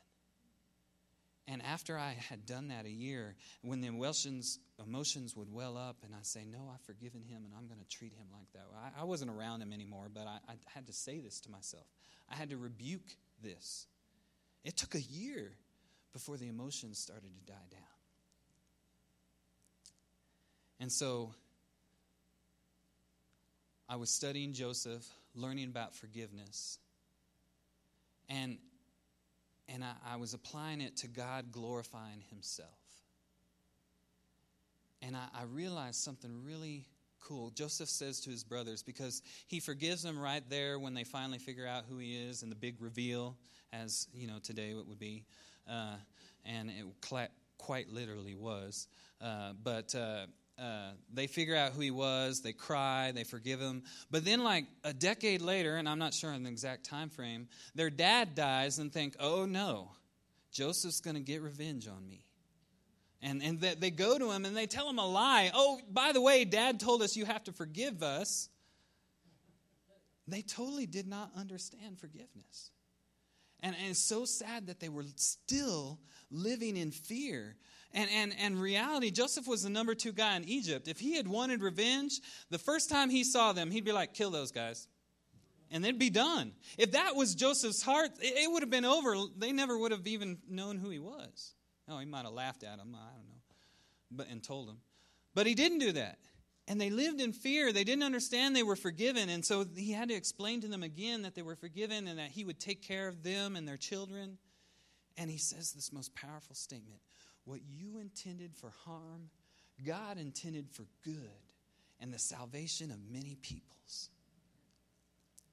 And 1.51 1.63
after 1.63 1.97
I 1.97 2.15
had 2.29 2.45
done 2.45 2.67
that 2.67 2.85
a 2.85 2.91
year, 2.91 3.35
when 3.63 3.81
the 3.81 3.87
emotions, 3.87 4.59
emotions 4.85 5.35
would 5.35 5.51
well 5.51 5.77
up, 5.77 5.97
and 6.05 6.13
I'd 6.13 6.27
say, 6.27 6.45
No, 6.45 6.69
I've 6.71 6.81
forgiven 6.81 7.23
him, 7.23 7.43
and 7.43 7.53
I'm 7.57 7.65
going 7.65 7.79
to 7.79 7.87
treat 7.87 8.13
him 8.13 8.27
like 8.31 8.51
that. 8.53 8.67
I, 8.77 9.01
I 9.01 9.03
wasn't 9.05 9.31
around 9.31 9.61
him 9.61 9.73
anymore, 9.73 10.09
but 10.13 10.27
I, 10.27 10.37
I 10.47 10.53
had 10.67 10.85
to 10.87 10.93
say 10.93 11.19
this 11.19 11.39
to 11.41 11.49
myself. 11.49 11.85
I 12.31 12.35
had 12.35 12.51
to 12.51 12.57
rebuke 12.57 13.15
this. 13.41 13.87
It 14.63 14.77
took 14.77 14.93
a 14.93 15.01
year 15.01 15.53
before 16.13 16.37
the 16.37 16.47
emotions 16.47 16.99
started 16.99 17.31
to 17.33 17.51
die 17.51 17.67
down. 17.71 17.81
And 20.79 20.91
so 20.91 21.33
I 23.87 23.95
was 23.95 24.11
studying 24.11 24.53
Joseph 24.53 25.07
learning 25.33 25.65
about 25.65 25.95
forgiveness. 25.95 26.77
And, 28.29 28.59
and 29.71 29.83
I, 29.83 29.93
I 30.13 30.15
was 30.17 30.33
applying 30.33 30.81
it 30.81 30.97
to 30.97 31.07
God 31.07 31.51
glorifying 31.51 32.21
Himself. 32.29 32.69
And 35.01 35.15
I, 35.15 35.27
I 35.33 35.43
realized 35.43 35.95
something 35.95 36.43
really 36.43 36.85
cool. 37.21 37.51
Joseph 37.51 37.89
says 37.89 38.19
to 38.21 38.29
his 38.29 38.43
brothers, 38.43 38.81
because 38.81 39.21
he 39.47 39.59
forgives 39.59 40.03
them 40.03 40.19
right 40.19 40.43
there 40.49 40.79
when 40.79 40.93
they 40.93 41.03
finally 41.03 41.37
figure 41.37 41.67
out 41.67 41.83
who 41.89 41.97
he 41.97 42.15
is 42.15 42.43
and 42.43 42.51
the 42.51 42.55
big 42.55 42.81
reveal, 42.81 43.35
as 43.71 44.07
you 44.13 44.27
know 44.27 44.39
today 44.41 44.71
it 44.71 44.87
would 44.87 44.99
be, 44.99 45.25
uh, 45.69 45.95
and 46.45 46.69
it 46.69 46.85
quite 47.57 47.89
literally 47.89 48.35
was. 48.35 48.87
Uh, 49.21 49.53
but 49.63 49.93
uh, 49.95 50.25
uh, 50.59 50.91
they 51.13 51.27
figure 51.27 51.55
out 51.55 51.71
who 51.71 51.81
he 51.81 51.91
was 51.91 52.41
they 52.41 52.53
cry 52.53 53.11
they 53.11 53.23
forgive 53.23 53.59
him. 53.59 53.83
But 54.11 54.25
then 54.25 54.43
like 54.43 54.65
a 54.83 54.93
decade 54.93 55.41
later 55.41 55.77
and 55.77 55.87
i'm 55.87 55.99
not 55.99 56.13
sure 56.13 56.31
on 56.31 56.43
the 56.43 56.49
exact 56.49 56.85
time 56.85 57.09
frame 57.09 57.47
their 57.75 57.89
dad 57.89 58.35
dies 58.35 58.79
and 58.79 58.91
think 58.91 59.15
oh 59.19 59.45
no 59.45 59.91
joseph's 60.51 61.01
going 61.01 61.15
to 61.15 61.21
get 61.21 61.41
revenge 61.41 61.87
on 61.87 62.07
me. 62.07 62.25
And, 63.21 63.43
and 63.43 63.59
they 63.59 63.91
go 63.91 64.17
to 64.17 64.31
him 64.31 64.45
and 64.45 64.55
they 64.55 64.65
tell 64.65 64.89
him 64.89 64.97
a 64.97 65.05
lie. 65.05 65.51
Oh 65.53 65.79
by 65.91 66.13
the 66.13 66.21
way 66.21 66.45
dad 66.45 66.79
told 66.79 67.01
us 67.01 67.17
you 67.17 67.25
have 67.25 67.43
to 67.45 67.51
forgive 67.51 68.01
us. 68.01 68.49
They 70.27 70.41
totally 70.41 70.85
did 70.85 71.07
not 71.07 71.31
understand 71.35 71.99
forgiveness. 71.99 72.71
And, 73.61 73.75
and 73.75 73.89
it's 73.89 73.99
so 73.99 74.25
sad 74.25 74.67
that 74.67 74.79
they 74.79 74.89
were 74.89 75.03
still 75.15 75.99
living 76.31 76.77
in 76.77 76.91
fear 76.91 77.55
and, 77.93 78.09
and, 78.11 78.33
and 78.39 78.61
reality, 78.61 79.09
Joseph 79.09 79.47
was 79.47 79.63
the 79.63 79.69
number 79.69 79.95
two 79.95 80.11
guy 80.11 80.35
in 80.35 80.43
Egypt. 80.45 80.87
If 80.87 80.99
he 80.99 81.15
had 81.15 81.27
wanted 81.27 81.61
revenge, 81.61 82.19
the 82.49 82.59
first 82.59 82.89
time 82.89 83.09
he 83.09 83.23
saw 83.23 83.51
them, 83.51 83.71
he'd 83.71 83.85
be 83.85 83.91
like, 83.91 84.13
kill 84.13 84.29
those 84.29 84.51
guys. 84.51 84.87
And 85.71 85.83
they'd 85.83 85.99
be 85.99 86.09
done. 86.09 86.53
If 86.77 86.91
that 86.91 87.15
was 87.15 87.35
Joseph's 87.35 87.81
heart, 87.81 88.11
it, 88.19 88.45
it 88.45 88.51
would 88.51 88.63
have 88.63 88.69
been 88.69 88.85
over. 88.85 89.15
They 89.37 89.51
never 89.51 89.77
would 89.77 89.91
have 89.91 90.05
even 90.07 90.37
known 90.47 90.77
who 90.77 90.89
he 90.89 90.99
was. 90.99 91.53
Oh, 91.87 91.97
he 91.99 92.05
might 92.05 92.25
have 92.25 92.33
laughed 92.33 92.63
at 92.63 92.77
them, 92.77 92.95
I 92.95 93.15
don't 93.15 93.27
know, 93.27 93.41
but, 94.11 94.27
and 94.29 94.43
told 94.43 94.67
them. 94.67 94.77
But 95.33 95.47
he 95.47 95.55
didn't 95.55 95.79
do 95.79 95.91
that. 95.93 96.19
And 96.67 96.79
they 96.79 96.91
lived 96.91 97.19
in 97.19 97.33
fear. 97.33 97.73
They 97.73 97.83
didn't 97.83 98.03
understand 98.03 98.55
they 98.55 98.61
were 98.61 98.75
forgiven. 98.75 99.29
And 99.29 99.43
so 99.43 99.65
he 99.75 99.91
had 99.91 100.09
to 100.09 100.15
explain 100.15 100.61
to 100.61 100.67
them 100.67 100.83
again 100.83 101.23
that 101.23 101.33
they 101.33 101.41
were 101.41 101.55
forgiven 101.55 102.07
and 102.07 102.19
that 102.19 102.29
he 102.29 102.45
would 102.45 102.59
take 102.59 102.83
care 102.83 103.07
of 103.07 103.23
them 103.23 103.55
and 103.55 103.67
their 103.67 103.77
children. 103.77 104.37
And 105.17 105.31
he 105.31 105.37
says 105.37 105.71
this 105.71 105.91
most 105.91 106.13
powerful 106.13 106.55
statement 106.55 107.01
what 107.45 107.59
you 107.69 107.99
intended 107.99 108.55
for 108.55 108.71
harm, 108.85 109.29
God 109.85 110.17
intended 110.17 110.69
for 110.71 110.85
good 111.03 111.15
and 111.99 112.13
the 112.13 112.19
salvation 112.19 112.91
of 112.91 112.97
many 113.11 113.35
peoples. 113.41 114.09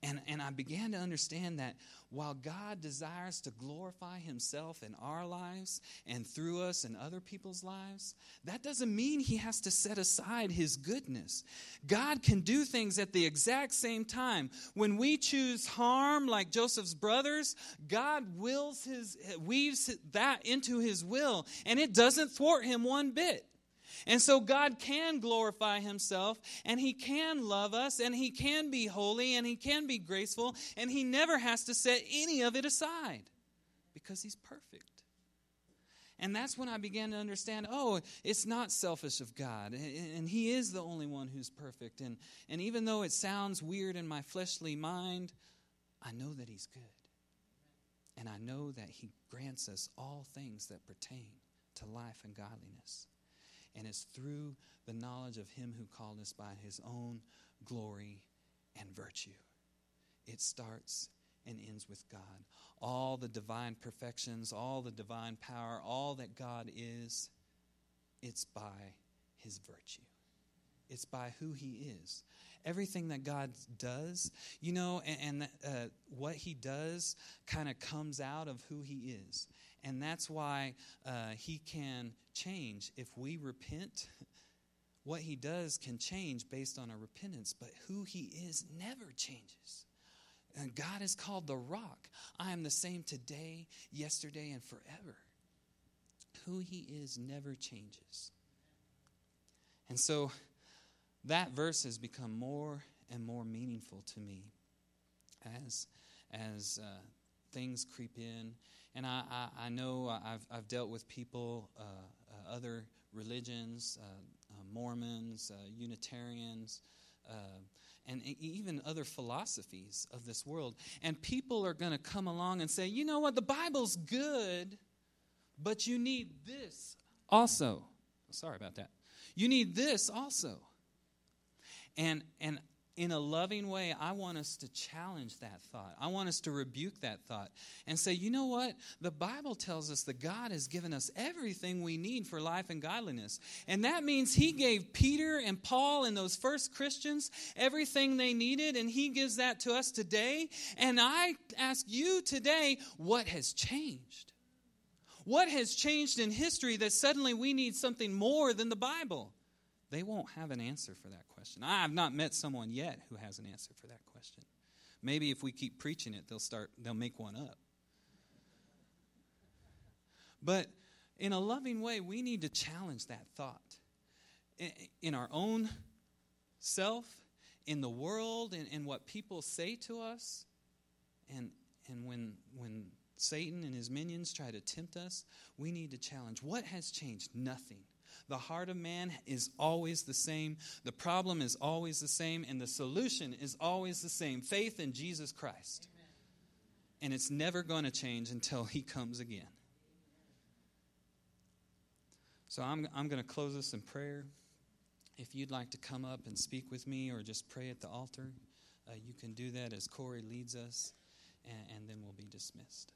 And, 0.02 0.20
and 0.28 0.42
I 0.42 0.50
began 0.50 0.92
to 0.92 0.98
understand 0.98 1.58
that 1.58 1.74
while 2.10 2.34
God 2.34 2.80
desires 2.80 3.40
to 3.42 3.50
glorify 3.50 4.18
Himself 4.18 4.82
in 4.82 4.94
our 5.00 5.26
lives 5.26 5.80
and 6.06 6.26
through 6.26 6.62
us 6.62 6.84
and 6.84 6.96
other 6.96 7.20
people's 7.20 7.64
lives, 7.64 8.14
that 8.44 8.62
doesn't 8.62 8.94
mean 8.94 9.20
He 9.20 9.38
has 9.38 9.60
to 9.62 9.70
set 9.70 9.98
aside 9.98 10.50
His 10.50 10.76
goodness. 10.76 11.44
God 11.86 12.22
can 12.22 12.40
do 12.40 12.64
things 12.64 12.98
at 12.98 13.12
the 13.12 13.24
exact 13.24 13.72
same 13.72 14.04
time. 14.04 14.50
When 14.74 14.96
we 14.96 15.16
choose 15.16 15.66
harm, 15.66 16.26
like 16.28 16.50
Joseph's 16.50 16.94
brothers, 16.94 17.56
God 17.88 18.36
wills 18.36 18.84
his, 18.84 19.16
weaves 19.40 19.96
that 20.12 20.46
into 20.46 20.78
His 20.78 21.04
will, 21.04 21.46
and 21.64 21.80
it 21.80 21.92
doesn't 21.92 22.28
thwart 22.28 22.64
Him 22.64 22.84
one 22.84 23.12
bit. 23.12 23.44
And 24.06 24.20
so 24.20 24.40
God 24.40 24.78
can 24.78 25.20
glorify 25.20 25.80
himself 25.80 26.38
and 26.64 26.80
he 26.80 26.92
can 26.92 27.46
love 27.46 27.74
us 27.74 28.00
and 28.00 28.14
he 28.14 28.30
can 28.30 28.70
be 28.70 28.86
holy 28.86 29.36
and 29.36 29.46
he 29.46 29.56
can 29.56 29.86
be 29.86 29.98
graceful 29.98 30.54
and 30.76 30.90
he 30.90 31.04
never 31.04 31.38
has 31.38 31.64
to 31.64 31.74
set 31.74 32.02
any 32.10 32.42
of 32.42 32.56
it 32.56 32.64
aside 32.64 33.30
because 33.94 34.22
he's 34.22 34.36
perfect. 34.36 34.96
And 36.18 36.34
that's 36.34 36.56
when 36.56 36.68
I 36.68 36.78
began 36.78 37.10
to 37.10 37.18
understand 37.18 37.66
oh, 37.70 38.00
it's 38.24 38.46
not 38.46 38.72
selfish 38.72 39.20
of 39.20 39.34
God. 39.34 39.72
And 39.72 40.28
He 40.28 40.50
is 40.50 40.72
the 40.72 40.82
only 40.82 41.06
one 41.06 41.28
who's 41.28 41.50
perfect. 41.50 42.00
And, 42.00 42.16
and 42.48 42.60
even 42.60 42.84
though 42.84 43.02
it 43.02 43.12
sounds 43.12 43.62
weird 43.62 43.96
in 43.96 44.06
my 44.06 44.22
fleshly 44.22 44.76
mind, 44.76 45.32
I 46.02 46.12
know 46.12 46.32
that 46.32 46.48
He's 46.48 46.68
good. 46.72 46.82
And 48.16 48.28
I 48.28 48.38
know 48.38 48.72
that 48.72 48.88
He 48.88 49.12
grants 49.30 49.68
us 49.68 49.90
all 49.98 50.24
things 50.32 50.68
that 50.68 50.86
pertain 50.86 51.26
to 51.76 51.84
life 51.84 52.22
and 52.24 52.34
godliness 52.34 53.06
and 53.76 53.86
it's 53.86 54.06
through 54.14 54.54
the 54.86 54.92
knowledge 54.92 55.36
of 55.36 55.50
Him 55.50 55.74
who 55.76 55.86
called 55.86 56.20
us 56.20 56.32
by 56.32 56.52
His 56.62 56.80
own 56.84 57.20
glory 57.64 58.22
and 58.78 58.94
virtue. 58.94 59.30
It 60.26 60.40
starts 60.40 61.08
and 61.46 61.58
ends 61.68 61.88
with 61.88 62.08
God. 62.10 62.20
All 62.82 63.16
the 63.16 63.28
divine 63.28 63.76
perfections, 63.80 64.52
all 64.52 64.82
the 64.82 64.90
divine 64.90 65.36
power, 65.40 65.80
all 65.84 66.14
that 66.16 66.36
God 66.36 66.70
is, 66.76 67.30
it's 68.22 68.44
by 68.44 68.94
His 69.36 69.58
virtue. 69.58 70.02
It's 70.88 71.04
by 71.04 71.32
who 71.40 71.52
He 71.52 71.92
is. 72.02 72.22
Everything 72.64 73.08
that 73.08 73.24
God 73.24 73.50
does, 73.78 74.30
you 74.60 74.72
know, 74.72 75.02
and, 75.06 75.18
and 75.22 75.48
uh, 75.64 75.88
what 76.16 76.34
He 76.34 76.54
does 76.54 77.16
kind 77.46 77.68
of 77.68 77.78
comes 77.78 78.20
out 78.20 78.48
of 78.48 78.62
who 78.68 78.80
He 78.80 79.16
is. 79.28 79.46
And 79.84 80.02
that's 80.02 80.28
why 80.28 80.74
uh, 81.06 81.30
he 81.36 81.58
can 81.58 82.12
change. 82.34 82.92
If 82.96 83.08
we 83.16 83.36
repent, 83.36 84.08
what 85.04 85.20
he 85.20 85.36
does 85.36 85.78
can 85.78 85.98
change 85.98 86.48
based 86.50 86.78
on 86.78 86.90
our 86.90 86.96
repentance, 86.96 87.54
but 87.58 87.70
who 87.86 88.02
he 88.02 88.30
is 88.48 88.64
never 88.78 89.12
changes. 89.16 89.86
And 90.58 90.74
God 90.74 91.02
is 91.02 91.14
called 91.14 91.46
the 91.46 91.56
rock. 91.56 92.08
I 92.40 92.52
am 92.52 92.62
the 92.62 92.70
same 92.70 93.02
today, 93.02 93.66
yesterday, 93.92 94.50
and 94.50 94.62
forever. 94.64 95.16
Who 96.46 96.60
he 96.60 96.86
is 97.02 97.18
never 97.18 97.54
changes. 97.54 98.30
And 99.88 100.00
so 100.00 100.32
that 101.24 101.50
verse 101.50 101.84
has 101.84 101.98
become 101.98 102.38
more 102.38 102.82
and 103.10 103.24
more 103.24 103.44
meaningful 103.44 104.02
to 104.14 104.20
me 104.20 104.44
as, 105.64 105.86
as 106.32 106.78
uh, 106.82 107.00
things 107.52 107.84
creep 107.84 108.16
in 108.16 108.52
and 108.96 109.06
I, 109.06 109.22
I, 109.30 109.66
I 109.66 109.68
know 109.68 110.08
I've, 110.08 110.44
I've 110.50 110.66
dealt 110.68 110.88
with 110.88 111.06
people, 111.06 111.68
uh, 111.78 111.82
uh, 111.82 112.56
other 112.56 112.86
religions, 113.12 113.98
uh, 114.00 114.04
uh 114.04 114.62
Mormons, 114.72 115.52
uh, 115.54 115.68
Unitarians, 115.76 116.80
uh, 117.28 117.58
and 118.08 118.22
even 118.22 118.80
other 118.86 119.04
philosophies 119.04 120.06
of 120.12 120.24
this 120.24 120.46
world. 120.46 120.76
And 121.02 121.20
people 121.20 121.66
are 121.66 121.74
going 121.74 121.92
to 121.92 121.98
come 121.98 122.26
along 122.26 122.62
and 122.62 122.70
say, 122.70 122.86
you 122.86 123.04
know 123.04 123.18
what, 123.18 123.34
the 123.34 123.42
Bible's 123.42 123.96
good, 123.96 124.78
but 125.60 125.86
you 125.86 125.98
need 125.98 126.30
this 126.46 126.96
also. 127.28 127.82
Sorry 128.30 128.56
about 128.56 128.76
that. 128.76 128.90
You 129.34 129.48
need 129.48 129.74
this 129.74 130.08
also. 130.08 130.58
And, 131.98 132.22
and 132.40 132.60
in 132.96 133.12
a 133.12 133.18
loving 133.18 133.68
way, 133.68 133.94
I 134.00 134.12
want 134.12 134.38
us 134.38 134.56
to 134.58 134.68
challenge 134.72 135.38
that 135.40 135.62
thought. 135.70 135.94
I 136.00 136.06
want 136.06 136.28
us 136.28 136.40
to 136.40 136.50
rebuke 136.50 137.00
that 137.02 137.20
thought 137.28 137.50
and 137.86 137.98
say, 137.98 138.12
you 138.12 138.30
know 138.30 138.46
what? 138.46 138.74
The 139.00 139.10
Bible 139.10 139.54
tells 139.54 139.90
us 139.90 140.04
that 140.04 140.20
God 140.20 140.50
has 140.50 140.66
given 140.66 140.94
us 140.94 141.10
everything 141.14 141.82
we 141.82 141.98
need 141.98 142.26
for 142.26 142.40
life 142.40 142.70
and 142.70 142.80
godliness. 142.80 143.38
And 143.68 143.84
that 143.84 144.02
means 144.02 144.34
He 144.34 144.52
gave 144.52 144.94
Peter 144.94 145.40
and 145.44 145.62
Paul 145.62 146.04
and 146.04 146.16
those 146.16 146.36
first 146.36 146.74
Christians 146.74 147.30
everything 147.56 148.16
they 148.16 148.32
needed, 148.32 148.76
and 148.76 148.88
He 148.88 149.10
gives 149.10 149.36
that 149.36 149.60
to 149.60 149.74
us 149.74 149.90
today. 149.90 150.48
And 150.78 150.98
I 151.00 151.34
ask 151.58 151.84
you 151.88 152.22
today, 152.22 152.78
what 152.96 153.28
has 153.28 153.52
changed? 153.52 154.32
What 155.24 155.48
has 155.48 155.74
changed 155.74 156.18
in 156.18 156.30
history 156.30 156.76
that 156.78 156.92
suddenly 156.92 157.34
we 157.34 157.52
need 157.52 157.74
something 157.74 158.14
more 158.14 158.54
than 158.54 158.68
the 158.68 158.76
Bible? 158.76 159.32
They 159.90 160.02
won't 160.02 160.30
have 160.36 160.50
an 160.50 160.60
answer 160.60 160.94
for 160.94 161.08
that 161.08 161.28
question. 161.28 161.62
I 161.62 161.82
have 161.82 161.92
not 161.92 162.14
met 162.14 162.34
someone 162.34 162.72
yet 162.72 163.00
who 163.08 163.16
has 163.16 163.38
an 163.38 163.46
answer 163.46 163.72
for 163.80 163.86
that 163.86 164.04
question. 164.12 164.42
Maybe 165.02 165.30
if 165.30 165.42
we 165.42 165.52
keep 165.52 165.78
preaching 165.78 166.14
it, 166.14 166.24
they'll 166.28 166.38
start 166.38 166.70
they'll 166.82 166.94
make 166.94 167.18
one 167.18 167.36
up. 167.36 167.58
But 170.42 170.66
in 171.18 171.32
a 171.32 171.38
loving 171.38 171.80
way, 171.80 172.00
we 172.00 172.22
need 172.22 172.42
to 172.42 172.48
challenge 172.48 173.06
that 173.06 173.26
thought. 173.36 173.76
In 175.02 175.14
our 175.14 175.28
own 175.30 175.68
self, 176.60 177.04
in 177.66 177.80
the 177.80 177.88
world, 177.90 178.54
in, 178.54 178.66
in 178.68 178.84
what 178.84 179.06
people 179.06 179.42
say 179.42 179.76
to 179.76 180.00
us, 180.00 180.46
and 181.36 181.50
and 181.88 182.04
when 182.04 182.34
when 182.56 182.86
Satan 183.16 183.62
and 183.64 183.74
his 183.74 183.90
minions 183.90 184.32
try 184.32 184.50
to 184.50 184.60
tempt 184.60 184.96
us, 184.96 185.24
we 185.56 185.70
need 185.70 185.90
to 185.92 185.98
challenge. 185.98 186.42
What 186.42 186.64
has 186.64 186.90
changed? 186.90 187.30
Nothing. 187.34 187.80
The 188.28 188.38
heart 188.38 188.68
of 188.68 188.76
man 188.76 189.12
is 189.26 189.50
always 189.58 190.02
the 190.02 190.14
same. 190.14 190.56
The 190.84 190.92
problem 190.92 191.40
is 191.40 191.56
always 191.56 192.00
the 192.00 192.08
same. 192.08 192.44
And 192.48 192.60
the 192.60 192.66
solution 192.66 193.34
is 193.40 193.56
always 193.60 194.02
the 194.02 194.08
same 194.08 194.40
faith 194.40 194.80
in 194.80 194.92
Jesus 194.92 195.30
Christ. 195.30 195.88
Amen. 195.94 196.10
And 197.02 197.14
it's 197.14 197.30
never 197.30 197.62
going 197.62 197.84
to 197.84 197.92
change 197.92 198.30
until 198.30 198.64
he 198.64 198.82
comes 198.82 199.20
again. 199.20 199.48
So 202.48 202.62
I'm, 202.62 202.88
I'm 202.94 203.08
going 203.08 203.22
to 203.22 203.28
close 203.28 203.54
this 203.54 203.74
in 203.74 203.80
prayer. 203.80 204.24
If 205.18 205.34
you'd 205.34 205.50
like 205.50 205.70
to 205.70 205.78
come 205.78 206.04
up 206.04 206.26
and 206.26 206.38
speak 206.38 206.70
with 206.70 206.86
me 206.86 207.10
or 207.10 207.22
just 207.22 207.48
pray 207.48 207.70
at 207.70 207.80
the 207.80 207.88
altar, 207.88 208.30
uh, 208.88 208.92
you 209.04 209.14
can 209.14 209.34
do 209.34 209.50
that 209.52 209.72
as 209.72 209.86
Corey 209.86 210.22
leads 210.22 210.54
us, 210.54 210.92
and, 211.44 211.76
and 211.76 211.88
then 211.88 211.96
we'll 212.02 212.12
be 212.12 212.26
dismissed. 212.30 212.92